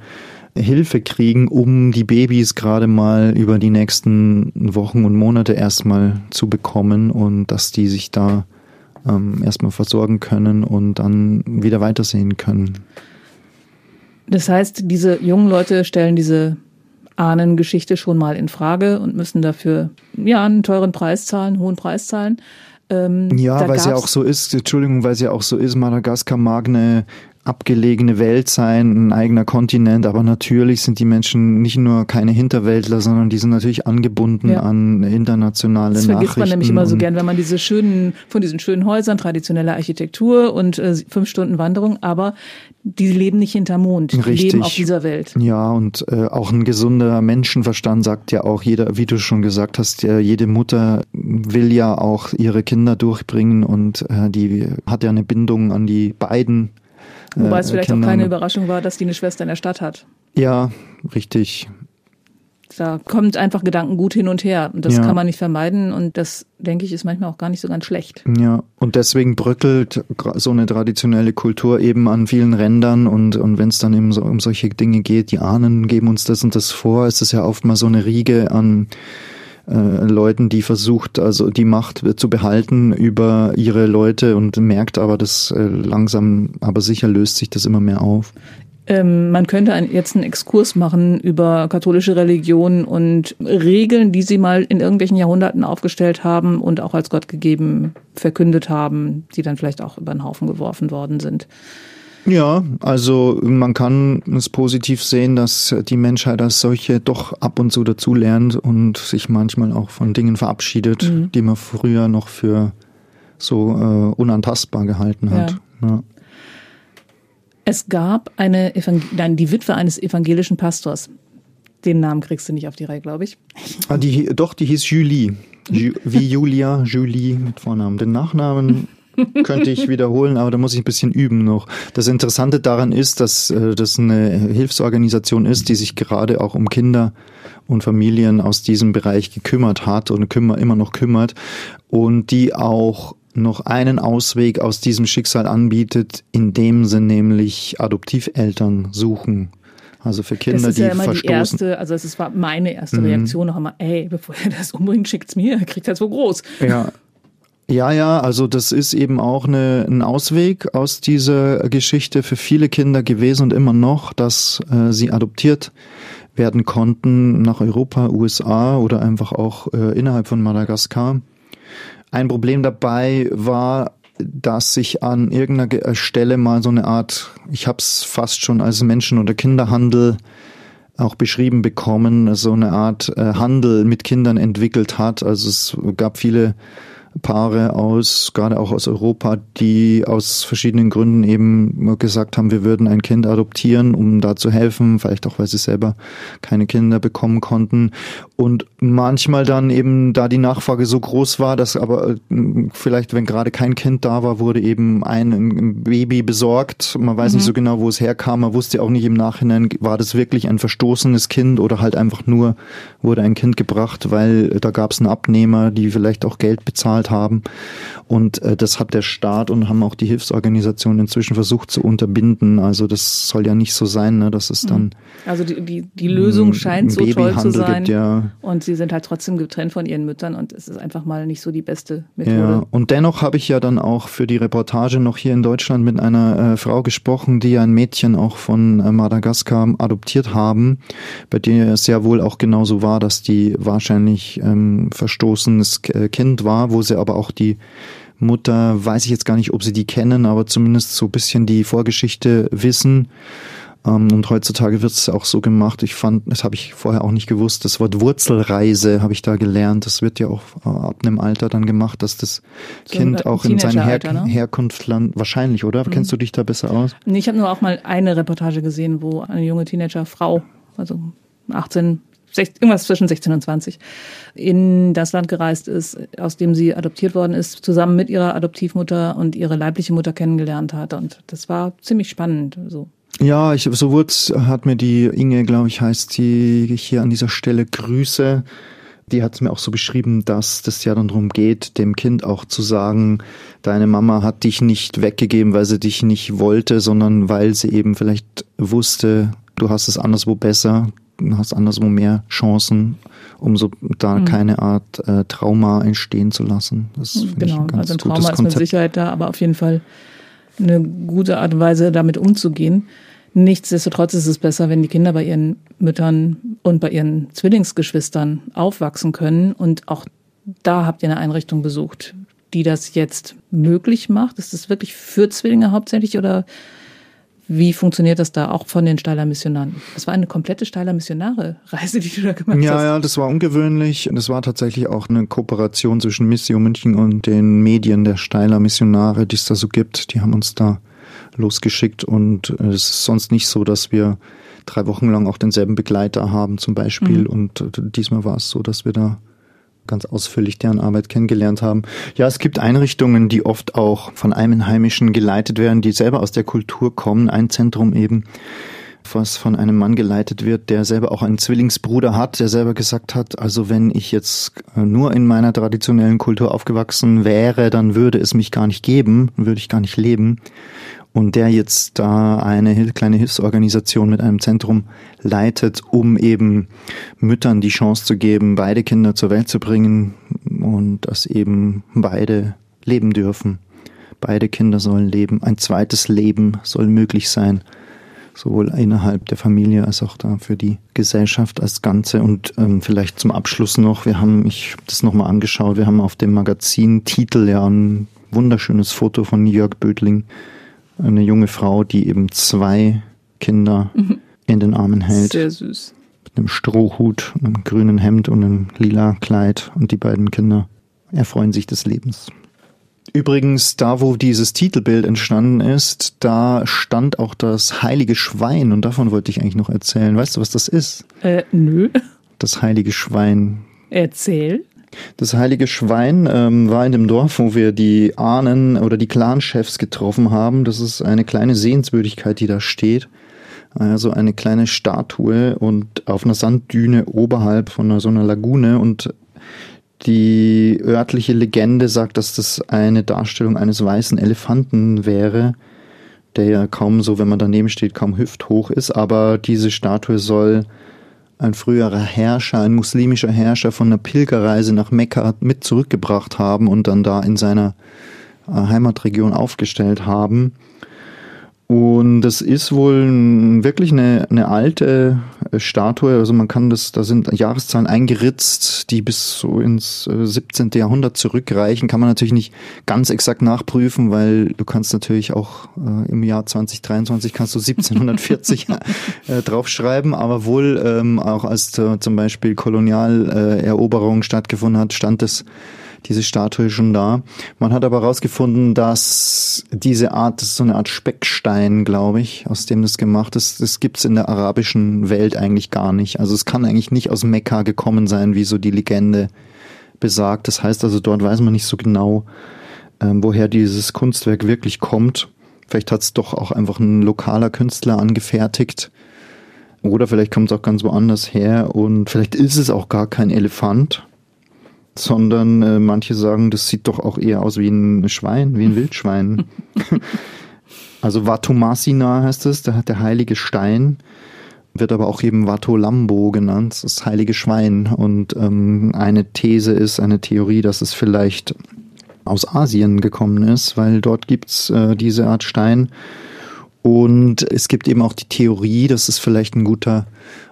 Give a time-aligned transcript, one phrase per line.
[0.55, 6.47] Hilfe kriegen, um die Babys gerade mal über die nächsten Wochen und Monate erstmal zu
[6.47, 8.45] bekommen und dass die sich da
[9.07, 12.79] ähm, erstmal versorgen können und dann wieder weitersehen können.
[14.27, 16.57] Das heißt, diese jungen Leute stellen diese
[17.15, 21.75] Ahnengeschichte schon mal in Frage und müssen dafür ja einen teuren Preis zahlen, einen hohen
[21.75, 22.37] Preis zahlen.
[22.89, 25.75] Ähm, ja, weil es ja auch so ist, Entschuldigung, weil es ja auch so ist,
[25.75, 27.05] Madagaskar mag eine
[27.45, 33.01] abgelegene Welt sein, ein eigener Kontinent, aber natürlich sind die Menschen nicht nur keine Hinterwäldler,
[33.01, 34.61] sondern die sind natürlich angebunden ja.
[34.61, 36.11] an internationale das Nachrichten.
[36.11, 39.17] Das vergisst man nämlich immer so gern, wenn man diese schönen, von diesen schönen Häusern,
[39.17, 42.33] traditionelle Architektur und äh, fünf Stunden Wanderung, aber
[42.83, 44.53] die leben nicht hinter Mond, die Richtig.
[44.53, 45.35] leben auf dieser Welt.
[45.37, 49.79] Ja, und äh, auch ein gesunder Menschenverstand sagt ja auch jeder, wie du schon gesagt
[49.79, 55.09] hast, ja, jede Mutter will ja auch ihre Kinder durchbringen und äh, die hat ja
[55.09, 56.69] eine Bindung an die beiden
[57.35, 59.81] Wobei es äh, vielleicht auch keine Überraschung war, dass die eine Schwester in der Stadt
[59.81, 60.05] hat.
[60.35, 60.71] Ja,
[61.13, 61.69] richtig.
[62.77, 64.71] Da kommt einfach Gedankengut hin und her.
[64.73, 65.03] Und das ja.
[65.03, 65.91] kann man nicht vermeiden.
[65.91, 68.23] Und das, denke ich, ist manchmal auch gar nicht so ganz schlecht.
[68.39, 70.03] Ja, und deswegen bröckelt
[70.35, 73.05] so eine traditionelle Kultur eben an vielen Rändern.
[73.05, 76.23] Und, und wenn es dann eben so um solche Dinge geht, die Ahnen geben uns
[76.23, 78.87] das und das vor, ist es ja oft mal so eine Riege an
[79.67, 85.17] äh, Leuten, die versucht, also die Macht zu behalten über ihre Leute und merkt aber,
[85.17, 88.33] dass äh, langsam, aber sicher löst sich das immer mehr auf.
[88.85, 94.37] Ähm, man könnte ein, jetzt einen Exkurs machen über katholische Religion und Regeln, die sie
[94.37, 99.55] mal in irgendwelchen Jahrhunderten aufgestellt haben und auch als Gott gegeben verkündet haben, die dann
[99.55, 101.47] vielleicht auch über den Haufen geworfen worden sind.
[102.25, 107.71] Ja, also man kann es positiv sehen, dass die Menschheit als solche doch ab und
[107.71, 111.31] zu dazulernt und sich manchmal auch von Dingen verabschiedet, mhm.
[111.33, 112.71] die man früher noch für
[113.37, 115.59] so äh, unantastbar gehalten hat.
[115.81, 115.87] Ja.
[115.87, 116.03] Ja.
[117.65, 121.09] Es gab eine Evangel nein, die Witwe eines evangelischen Pastors.
[121.85, 123.37] Den Namen kriegst du nicht auf die Reihe, glaube ich.
[123.89, 125.35] Ah, die, doch, die hieß Julie.
[125.69, 127.97] Ju, wie Julia, Julie mit Vornamen.
[127.97, 128.87] Den Nachnamen
[129.43, 131.67] könnte ich wiederholen, aber da muss ich ein bisschen üben noch.
[131.93, 136.69] Das Interessante daran ist, dass äh, das eine Hilfsorganisation ist, die sich gerade auch um
[136.69, 137.13] Kinder
[137.67, 141.33] und Familien aus diesem Bereich gekümmert hat und kümmer, immer noch kümmert
[141.89, 149.49] und die auch noch einen Ausweg aus diesem Schicksal anbietet, indem sie nämlich Adoptiveltern suchen.
[150.03, 151.27] Also für Kinder, das ist ja immer verstoßen.
[151.27, 153.05] Die erste, also es war meine erste mhm.
[153.05, 156.43] Reaktion noch einmal, ey, bevor er das umbringt, schickt's mir, kriegt halt so groß.
[156.59, 156.91] Ja,
[157.73, 162.69] ja, ja, also das ist eben auch eine, ein Ausweg aus dieser Geschichte für viele
[162.69, 165.71] Kinder gewesen und immer noch, dass äh, sie adoptiert
[166.35, 171.21] werden konnten nach Europa, USA oder einfach auch äh, innerhalb von Madagaskar.
[172.11, 177.67] Ein Problem dabei war, dass sich an irgendeiner äh, Stelle mal so eine Art, ich
[177.67, 180.17] habe es fast schon als Menschen- oder Kinderhandel
[180.97, 185.23] auch beschrieben bekommen, so eine Art äh, Handel mit Kindern entwickelt hat.
[185.23, 186.55] Also es gab viele
[187.21, 192.87] Paare aus, gerade auch aus Europa, die aus verschiedenen Gründen eben gesagt haben, wir würden
[192.87, 195.95] ein Kind adoptieren, um da zu helfen, vielleicht auch, weil sie selber
[196.41, 197.91] keine Kinder bekommen konnten.
[198.35, 202.15] Und manchmal dann eben, da die Nachfrage so groß war, dass aber äh,
[202.73, 206.97] vielleicht, wenn gerade kein Kind da war, wurde eben ein Baby besorgt.
[206.99, 207.37] Man weiß mhm.
[207.37, 208.41] nicht so genau, wo es herkam.
[208.41, 212.25] Man wusste auch nicht im Nachhinein, war das wirklich ein verstoßenes Kind oder halt einfach
[212.25, 212.55] nur
[213.01, 217.02] wurde ein Kind gebracht, weil da gab es einen Abnehmer, die vielleicht auch Geld bezahlt
[217.03, 217.41] bezahlt haben.
[218.07, 222.59] Und äh, das hat der Staat und haben auch die Hilfsorganisationen inzwischen versucht zu unterbinden.
[222.59, 224.91] Also das soll ja nicht so sein, ne, dass es dann.
[225.25, 227.85] Also die, die, die Lösung scheint so toll zu sein.
[227.85, 228.31] Gibt, ja.
[228.41, 231.41] Und sie sind halt trotzdem getrennt von ihren Müttern und es ist einfach mal nicht
[231.41, 232.37] so die beste Methode.
[232.37, 235.83] Ja, und dennoch habe ich ja dann auch für die Reportage noch hier in Deutschland
[235.83, 240.79] mit einer äh, Frau gesprochen, die ja ein Mädchen auch von äh, Madagaskar adoptiert haben,
[241.29, 246.43] bei der es ja wohl auch genauso war, dass die wahrscheinlich ähm, verstoßenes äh, Kind
[246.43, 247.57] war, wo sie sie aber auch die
[248.19, 251.45] Mutter, weiß ich jetzt gar nicht, ob sie die kennen, aber zumindest so ein bisschen
[251.45, 253.09] die Vorgeschichte wissen.
[253.85, 255.83] Ähm, und heutzutage wird es auch so gemacht.
[255.83, 257.65] Ich fand, das habe ich vorher auch nicht gewusst.
[257.65, 259.85] Das Wort Wurzelreise habe ich da gelernt.
[259.85, 262.41] Das wird ja auch äh, ab einem Alter dann gemacht, dass das
[262.85, 264.25] so Kind auch in sein Her ne?
[264.25, 265.83] Herkunftsland wahrscheinlich, oder?
[265.85, 265.91] Mhm.
[265.91, 266.95] Kennst du dich da besser aus?
[267.05, 270.43] Nee, ich habe nur auch mal eine Reportage gesehen, wo eine junge Teenagerfrau,
[270.77, 270.99] also
[271.51, 271.99] 18,
[272.37, 273.79] irgendwas zwischen 16 und 20,
[274.35, 279.15] in das Land gereist ist, aus dem sie adoptiert worden ist, zusammen mit ihrer Adoptivmutter
[279.15, 280.93] und ihre leibliche Mutter kennengelernt hat.
[280.93, 282.57] Und das war ziemlich spannend.
[282.67, 282.87] So.
[283.19, 284.13] Ja, ich, so wurde,
[284.47, 288.43] hat mir die Inge, glaube ich, heißt die hier an dieser Stelle Grüße.
[289.11, 292.23] Die hat es mir auch so beschrieben, dass das ja dann darum geht, dem Kind
[292.23, 293.19] auch zu sagen,
[293.61, 297.95] deine Mama hat dich nicht weggegeben, weil sie dich nicht wollte, sondern weil sie eben
[297.95, 300.87] vielleicht wusste, du hast es anderswo besser,
[301.35, 302.97] hast anderswo mehr Chancen,
[303.39, 304.25] um so da mhm.
[304.25, 306.89] keine Art äh, Trauma entstehen zu lassen.
[306.97, 309.81] Das genau, ich ein also ein Trauma ist mit Sicherheit da, aber auf jeden Fall
[310.59, 312.87] eine gute Art und Weise, damit umzugehen.
[313.33, 319.11] Nichtsdestotrotz ist es besser, wenn die Kinder bei ihren Müttern und bei ihren Zwillingsgeschwistern aufwachsen
[319.11, 319.53] können.
[319.53, 320.05] Und auch
[320.61, 322.13] da habt ihr eine Einrichtung besucht,
[322.53, 324.37] die das jetzt möglich macht.
[324.37, 326.45] Ist das wirklich für Zwillinge hauptsächlich oder
[327.47, 329.75] wie funktioniert das da auch von den Steiler Missionaren?
[329.95, 332.81] Das war eine komplette Steiler Missionare-Reise, die du da gemacht ja, hast.
[332.81, 334.09] Ja, ja, das war ungewöhnlich.
[334.13, 339.25] Das war tatsächlich auch eine Kooperation zwischen Mission München und den Medien der Steiler Missionare,
[339.25, 340.13] die es da so gibt.
[340.13, 340.79] Die haben uns da
[341.35, 344.17] losgeschickt und es ist sonst nicht so, dass wir
[344.65, 347.21] drei Wochen lang auch denselben Begleiter haben zum Beispiel.
[347.21, 347.27] Mhm.
[347.27, 349.19] Und diesmal war es so, dass wir da
[349.87, 351.83] ganz ausführlich deren Arbeit kennengelernt haben.
[352.15, 356.43] Ja, es gibt Einrichtungen, die oft auch von Einheimischen geleitet werden, die selber aus der
[356.43, 357.29] Kultur kommen.
[357.29, 358.23] Ein Zentrum eben,
[359.11, 363.15] was von einem Mann geleitet wird, der selber auch einen Zwillingsbruder hat, der selber gesagt
[363.15, 368.33] hat, also wenn ich jetzt nur in meiner traditionellen Kultur aufgewachsen wäre, dann würde es
[368.33, 370.39] mich gar nicht geben, würde ich gar nicht leben
[371.13, 374.85] und der jetzt da eine kleine Hilfsorganisation mit einem Zentrum
[375.21, 376.67] leitet, um eben
[377.19, 380.15] Müttern die Chance zu geben, beide Kinder zur Welt zu bringen
[380.59, 383.59] und dass eben beide leben dürfen.
[384.19, 385.43] Beide Kinder sollen leben.
[385.43, 387.61] Ein zweites Leben soll möglich sein,
[388.33, 392.23] sowohl innerhalb der Familie als auch da für die Gesellschaft als Ganze.
[392.23, 396.01] Und ähm, vielleicht zum Abschluss noch, wir haben, ich habe das nochmal angeschaut, wir haben
[396.01, 400.23] auf dem Magazin-Titel ja ein wunderschönes Foto von Jörg Bödling,
[401.03, 403.03] eine junge Frau, die eben zwei
[403.39, 404.19] Kinder mhm.
[404.47, 405.33] in den Armen hält.
[405.33, 405.93] Sehr süß.
[406.23, 409.71] Mit einem Strohhut, einem grünen Hemd und einem lila Kleid.
[409.75, 410.67] Und die beiden Kinder
[411.11, 412.27] erfreuen sich des Lebens.
[413.11, 419.11] Übrigens, da wo dieses Titelbild entstanden ist, da stand auch das heilige Schwein und davon
[419.11, 420.15] wollte ich eigentlich noch erzählen.
[420.15, 421.05] Weißt du, was das ist?
[421.21, 421.89] Äh, nö.
[422.39, 423.59] Das heilige Schwein.
[423.89, 424.65] Erzähl.
[425.17, 429.77] Das heilige Schwein ähm, war in dem Dorf, wo wir die Ahnen oder die Clanchefs
[429.77, 430.63] getroffen haben.
[430.63, 433.07] Das ist eine kleine Sehenswürdigkeit, die da steht.
[433.75, 439.13] Also eine kleine Statue und auf einer Sanddüne oberhalb von einer, so einer Lagune und
[440.05, 445.53] die örtliche Legende sagt, dass das eine Darstellung eines weißen Elefanten wäre,
[446.35, 450.65] der ja kaum so, wenn man daneben steht, kaum hüfthoch ist, aber diese Statue soll
[451.43, 456.87] ein früherer Herrscher, ein muslimischer Herrscher von einer Pilgerreise nach Mekka mit zurückgebracht haben und
[456.87, 457.75] dann da in seiner
[458.47, 460.53] äh, Heimatregion aufgestellt haben.
[461.73, 466.19] Und das ist wohl wirklich eine, eine alte äh, Statue.
[466.19, 470.69] Also man kann das, da sind Jahreszahlen eingeritzt, die bis so ins 17.
[470.71, 471.87] Äh, Jahrhundert zurückreichen.
[471.87, 472.53] Kann man natürlich nicht
[472.85, 478.67] ganz exakt nachprüfen, weil du kannst natürlich auch äh, im Jahr 2023 kannst du 1740
[479.27, 485.43] äh, draufschreiben, aber wohl ähm, auch als äh, zum Beispiel Kolonialeroberung stattgefunden hat, stand es
[486.03, 487.21] diese Statue schon da.
[487.59, 492.45] Man hat aber herausgefunden, dass diese Art, das ist so eine Art Speckstein, glaube ich,
[492.47, 496.19] aus dem das gemacht ist, das gibt's in der arabischen Welt eigentlich gar nicht.
[496.19, 499.29] Also es kann eigentlich nicht aus Mekka gekommen sein, wie so die Legende
[499.99, 500.47] besagt.
[500.47, 502.25] Das heißt also, dort weiß man nicht so genau,
[502.99, 505.29] ähm, woher dieses Kunstwerk wirklich kommt.
[505.67, 508.91] Vielleicht hat's doch auch einfach ein lokaler Künstler angefertigt.
[509.81, 513.29] Oder vielleicht kommt es auch ganz woanders her und vielleicht ist es auch gar kein
[513.29, 514.07] Elefant,
[514.95, 518.75] sondern äh, manche sagen, das sieht doch auch eher aus wie ein Schwein, wie ein
[518.75, 519.45] Wildschwein.
[521.01, 523.97] also Vatumasina heißt es, der, der heilige Stein,
[524.73, 527.87] wird aber auch eben Vatolambo genannt, das heilige Schwein.
[527.87, 531.55] Und ähm, eine These ist, eine Theorie, dass es vielleicht
[532.25, 535.89] aus Asien gekommen ist, weil dort gibt's äh, diese Art Stein.
[536.83, 540.05] Und es gibt eben auch die Theorie, das ist vielleicht ein guter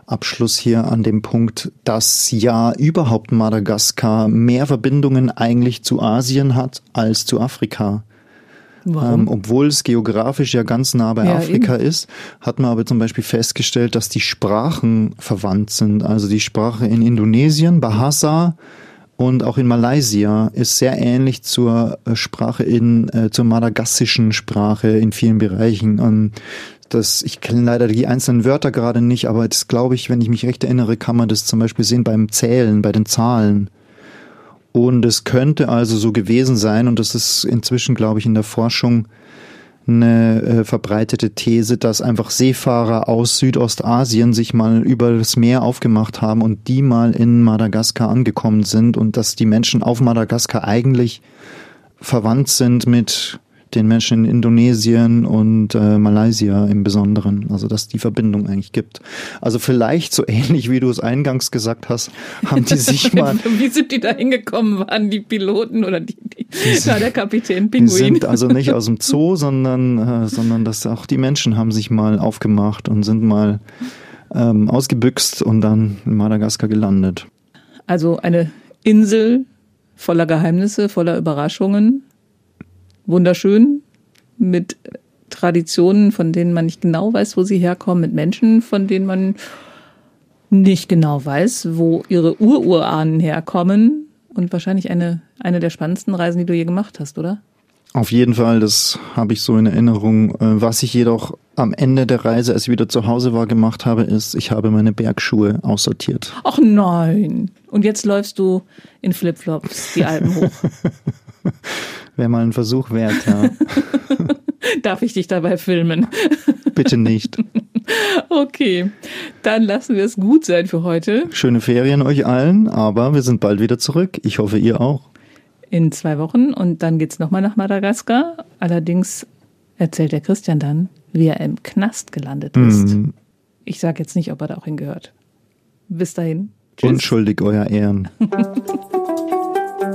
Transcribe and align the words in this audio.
Abschluss 0.08 0.58
hier 0.58 0.86
an 0.90 1.04
dem 1.04 1.22
Punkt, 1.22 1.72
dass 1.84 2.32
ja 2.32 2.74
überhaupt 2.74 3.32
Madagaskar 3.32 4.30
mehr 4.30 4.66
Verbindungen 4.66 5.30
eigentlich 5.30 5.84
zu 5.84 6.02
Asien 6.02 6.56
hat 6.56 6.82
als 6.94 7.26
zu 7.26 7.40
Afrika. 7.40 8.04
Ähm, 8.86 9.28
obwohl 9.28 9.68
es 9.68 9.84
geografisch 9.84 10.54
ja 10.56 10.64
ganz 10.64 10.94
nah 10.94 11.14
bei 11.14 11.26
ja, 11.26 11.36
Afrika 11.36 11.76
eben. 11.76 11.86
ist, 11.86 12.10
hat 12.40 12.60
man 12.60 12.72
aber 12.72 12.86
zum 12.86 12.98
Beispiel 12.98 13.24
festgestellt, 13.24 13.94
dass 13.94 14.10
die 14.10 14.22
Sprachen 14.22 15.14
verwandt 15.20 15.70
sind. 15.70 16.04
Also 16.04 16.28
die 16.28 16.40
Sprache 16.40 16.88
in 16.88 17.02
Indonesien, 17.02 17.80
Bahasa 17.80 18.56
und 19.22 19.44
auch 19.44 19.60
in 19.60 19.68
Malaysia 19.68 20.50
ist 20.54 20.80
sehr 20.80 20.98
ähnlich 20.98 21.44
zur 21.44 22.00
äh, 22.06 22.16
Sprache 22.16 22.64
in, 22.64 23.08
äh, 23.10 23.30
zur 23.30 23.46
madagassischen 23.46 24.32
Sprache 24.32 24.88
in 24.90 25.12
vielen 25.12 25.38
Bereichen. 25.38 26.00
Und 26.00 26.32
das, 26.90 27.22
ich 27.22 27.40
kenne 27.40 27.62
leider 27.62 27.88
die 27.88 28.08
einzelnen 28.08 28.46
Wörter 28.46 28.72
gerade 28.72 29.00
nicht, 29.00 29.30
aber 29.30 29.48
das 29.48 29.68
glaube 29.68 29.94
ich, 29.94 30.10
wenn 30.10 30.22
ich 30.22 30.30
mich 30.30 30.46
recht 30.46 30.64
erinnere, 30.64 30.98
kann 30.98 31.16
man 31.16 31.30
das 31.30 31.46
zum 31.46 31.60
Beispiel 31.60 31.86
sehen 31.86 32.04
beim 32.04 32.32
Zählen, 32.32 32.82
bei 32.82 32.92
den 32.92 33.06
Zahlen. 33.06 33.70
Und 34.72 35.06
es 35.06 35.24
könnte 35.24 35.70
also 35.70 35.98
so 35.98 36.12
gewesen 36.12 36.58
sein, 36.58 36.88
und 36.88 36.98
das 36.98 37.14
ist 37.14 37.44
inzwischen, 37.44 37.94
glaube 37.94 38.20
ich, 38.20 38.26
in 38.26 38.34
der 38.34 38.44
Forschung 38.44 39.08
eine 39.88 40.42
äh, 40.42 40.64
verbreitete 40.64 41.32
These, 41.32 41.78
dass 41.78 42.02
einfach 42.02 42.30
Seefahrer 42.30 43.10
aus 43.10 43.38
Südostasien 43.38 44.34
sich 44.34 44.54
mal 44.54 44.82
über 44.82 45.18
das 45.18 45.36
Meer 45.36 45.64
aufgemacht 45.64 46.22
haben 46.22 46.42
und 46.42 46.68
die 46.68 46.82
mal 46.82 47.12
in 47.12 47.42
Madagaskar 47.42 48.10
angekommen 48.10 48.64
sind 48.64 48.98
und 48.98 49.18
dass 49.18 49.36
die 49.36 49.46
Menschen 49.46 49.82
auf 49.82 50.02
Madagaskar 50.02 50.64
eigentlich 50.66 51.22
verwandt 52.00 52.50
sind 52.50 52.86
mit 52.88 53.40
den 53.76 53.88
Menschen 53.88 54.26
in 54.26 54.32
Indonesien 54.32 55.26
und 55.26 55.76
äh, 55.76 55.98
Malaysia 55.98 56.66
im 56.66 56.84
Besonderen. 56.84 57.48
Also 57.52 57.68
dass 57.68 57.88
die 57.88 58.00
Verbindung 58.00 58.48
eigentlich 58.48 58.72
gibt. 58.72 59.02
Also 59.40 59.60
vielleicht 59.60 60.14
so 60.14 60.24
ähnlich 60.28 60.70
wie 60.70 60.80
du 60.80 60.90
es 60.90 61.00
eingangs 61.00 61.52
gesagt 61.52 61.90
hast, 61.90 62.12
haben 62.46 62.66
die 62.66 62.78
sich 62.78 63.14
mal. 63.14 63.36
wie 63.58 63.68
sind 63.70 63.92
die 63.92 64.00
da 64.00 64.14
hingekommen? 64.14 64.80
Waren 64.80 65.10
die 65.10 65.20
Piloten 65.20 65.84
oder 65.84 66.00
die, 66.00 66.16
die, 66.16 66.46
die 66.46 66.84
der 66.84 67.12
Kapitän 67.12 67.70
Pinguin? 67.70 67.88
Die 67.88 68.04
sind 68.04 68.26
also 68.26 68.48
nicht 68.48 68.74
aus 68.74 68.86
dem 68.86 68.98
Zoo, 69.00 69.36
sondern, 69.36 69.98
äh, 70.24 70.28
sondern 70.28 70.66
dass 70.66 70.86
auch 70.86 71.06
die 71.06 71.18
Menschen 71.18 71.58
haben 71.58 71.72
sich 71.72 71.92
mal 71.92 72.20
aufgemacht 72.20 72.90
und 72.90 73.04
sind 73.04 73.24
mal 73.24 73.60
ähm, 74.34 74.70
ausgebüxt 74.70 75.42
und 75.42 75.62
dann 75.62 75.98
in 76.06 76.16
Madagaskar 76.16 76.70
gelandet. 76.70 77.28
Also 77.88 78.18
eine 78.18 78.52
Insel 78.84 79.46
voller 79.96 80.26
Geheimnisse, 80.26 80.90
voller 80.90 81.18
Überraschungen 81.18 82.04
wunderschön 83.06 83.82
mit 84.38 84.78
Traditionen, 85.30 86.12
von 86.12 86.32
denen 86.32 86.54
man 86.54 86.66
nicht 86.66 86.82
genau 86.82 87.14
weiß, 87.14 87.38
wo 87.38 87.44
sie 87.44 87.58
herkommen, 87.58 88.02
mit 88.02 88.14
Menschen, 88.14 88.62
von 88.62 88.88
denen 88.88 89.06
man 89.06 89.36
nicht 90.50 90.90
genau 90.90 91.24
weiß, 91.24 91.70
wo 91.72 92.04
ihre 92.10 92.40
Ururahnen 92.42 93.20
herkommen 93.20 94.08
und 94.34 94.52
wahrscheinlich 94.52 94.92
eine, 94.92 95.22
eine 95.40 95.60
der 95.60 95.70
spannendsten 95.70 96.14
Reisen, 96.14 96.40
die 96.40 96.46
du 96.46 96.54
je 96.54 96.66
gemacht 96.66 97.00
hast, 97.00 97.18
oder? 97.18 97.42
Auf 97.94 98.12
jeden 98.12 98.36
Fall, 98.36 98.62
das 98.62 99.00
habe 99.16 99.34
ich 99.34 99.42
so 99.42 99.58
in 99.58 99.66
Erinnerung. 99.66 100.36
Äh, 100.36 100.62
was 100.62 100.82
ich 100.82 100.94
jedoch 100.94 101.38
am 101.58 101.74
Ende 101.74 102.08
der 102.08 102.24
Reise, 102.24 102.54
als 102.54 102.64
ich 102.64 102.70
wieder 102.70 102.88
zu 102.88 103.06
Hause 103.06 103.34
war, 103.34 103.48
gemacht 103.48 103.86
habe, 103.86 104.04
ist, 104.04 104.34
ich 104.34 104.52
habe 104.52 104.72
meine 104.72 104.94
Bergschuhe 104.94 105.60
aussortiert. 105.62 106.34
Ach 106.46 106.58
nein. 106.62 107.52
Und 107.68 107.84
jetzt 107.84 108.06
läufst 108.06 108.40
du 108.40 108.62
in 109.02 109.12
Flipflops 109.12 109.94
die 109.96 110.06
Alpen 110.06 110.36
hoch. 110.36 110.52
Wäre 112.16 112.30
mal 112.30 112.44
ein 112.44 112.54
Versuch 112.54 112.92
wert, 112.92 113.26
ja. 113.26 113.50
Darf 114.84 115.02
ich 115.02 115.14
dich 115.14 115.28
dabei 115.28 115.58
filmen? 115.58 116.08
Bitte 116.76 116.98
nicht. 116.98 117.38
Okay, 118.30 118.92
dann 119.42 119.64
lassen 119.64 119.96
wir 119.96 120.06
es 120.06 120.16
gut 120.16 120.46
sein 120.46 120.68
für 120.68 120.84
heute. 120.84 121.26
Schöne 121.32 121.62
Ferien 121.62 122.02
euch 122.02 122.26
allen, 122.26 122.68
aber 122.68 123.14
wir 123.14 123.22
sind 123.22 123.40
bald 123.40 123.60
wieder 123.60 123.78
zurück. 123.78 124.20
Ich 124.24 124.40
hoffe, 124.40 124.58
ihr 124.58 124.80
auch. 124.80 125.10
In 125.70 125.92
zwei 125.92 126.18
Wochen 126.18 126.54
und 126.54 126.84
dann 126.84 127.00
geht's 127.00 127.20
nochmal 127.20 127.42
nach 127.42 127.56
Madagaskar. 127.56 128.46
Allerdings 128.60 129.26
erzählt 129.78 130.12
der 130.12 130.22
Christian 130.22 130.60
dann, 130.60 130.90
wie 131.12 131.28
er 131.28 131.40
im 131.40 131.62
Knast 131.64 132.12
gelandet 132.12 132.56
ist. 132.56 132.94
Mm. 132.96 133.10
Ich 133.66 133.80
sage 133.80 134.00
jetzt 134.00 134.16
nicht, 134.16 134.32
ob 134.32 134.42
er 134.42 134.48
da 134.48 134.56
auch 134.58 134.66
hingehört. 134.66 135.14
Bis 135.90 136.14
dahin. 136.14 136.52
Tschüss. 136.78 136.90
Unschuldig, 136.90 137.42
euer 137.42 137.68
Ehren. 137.68 138.10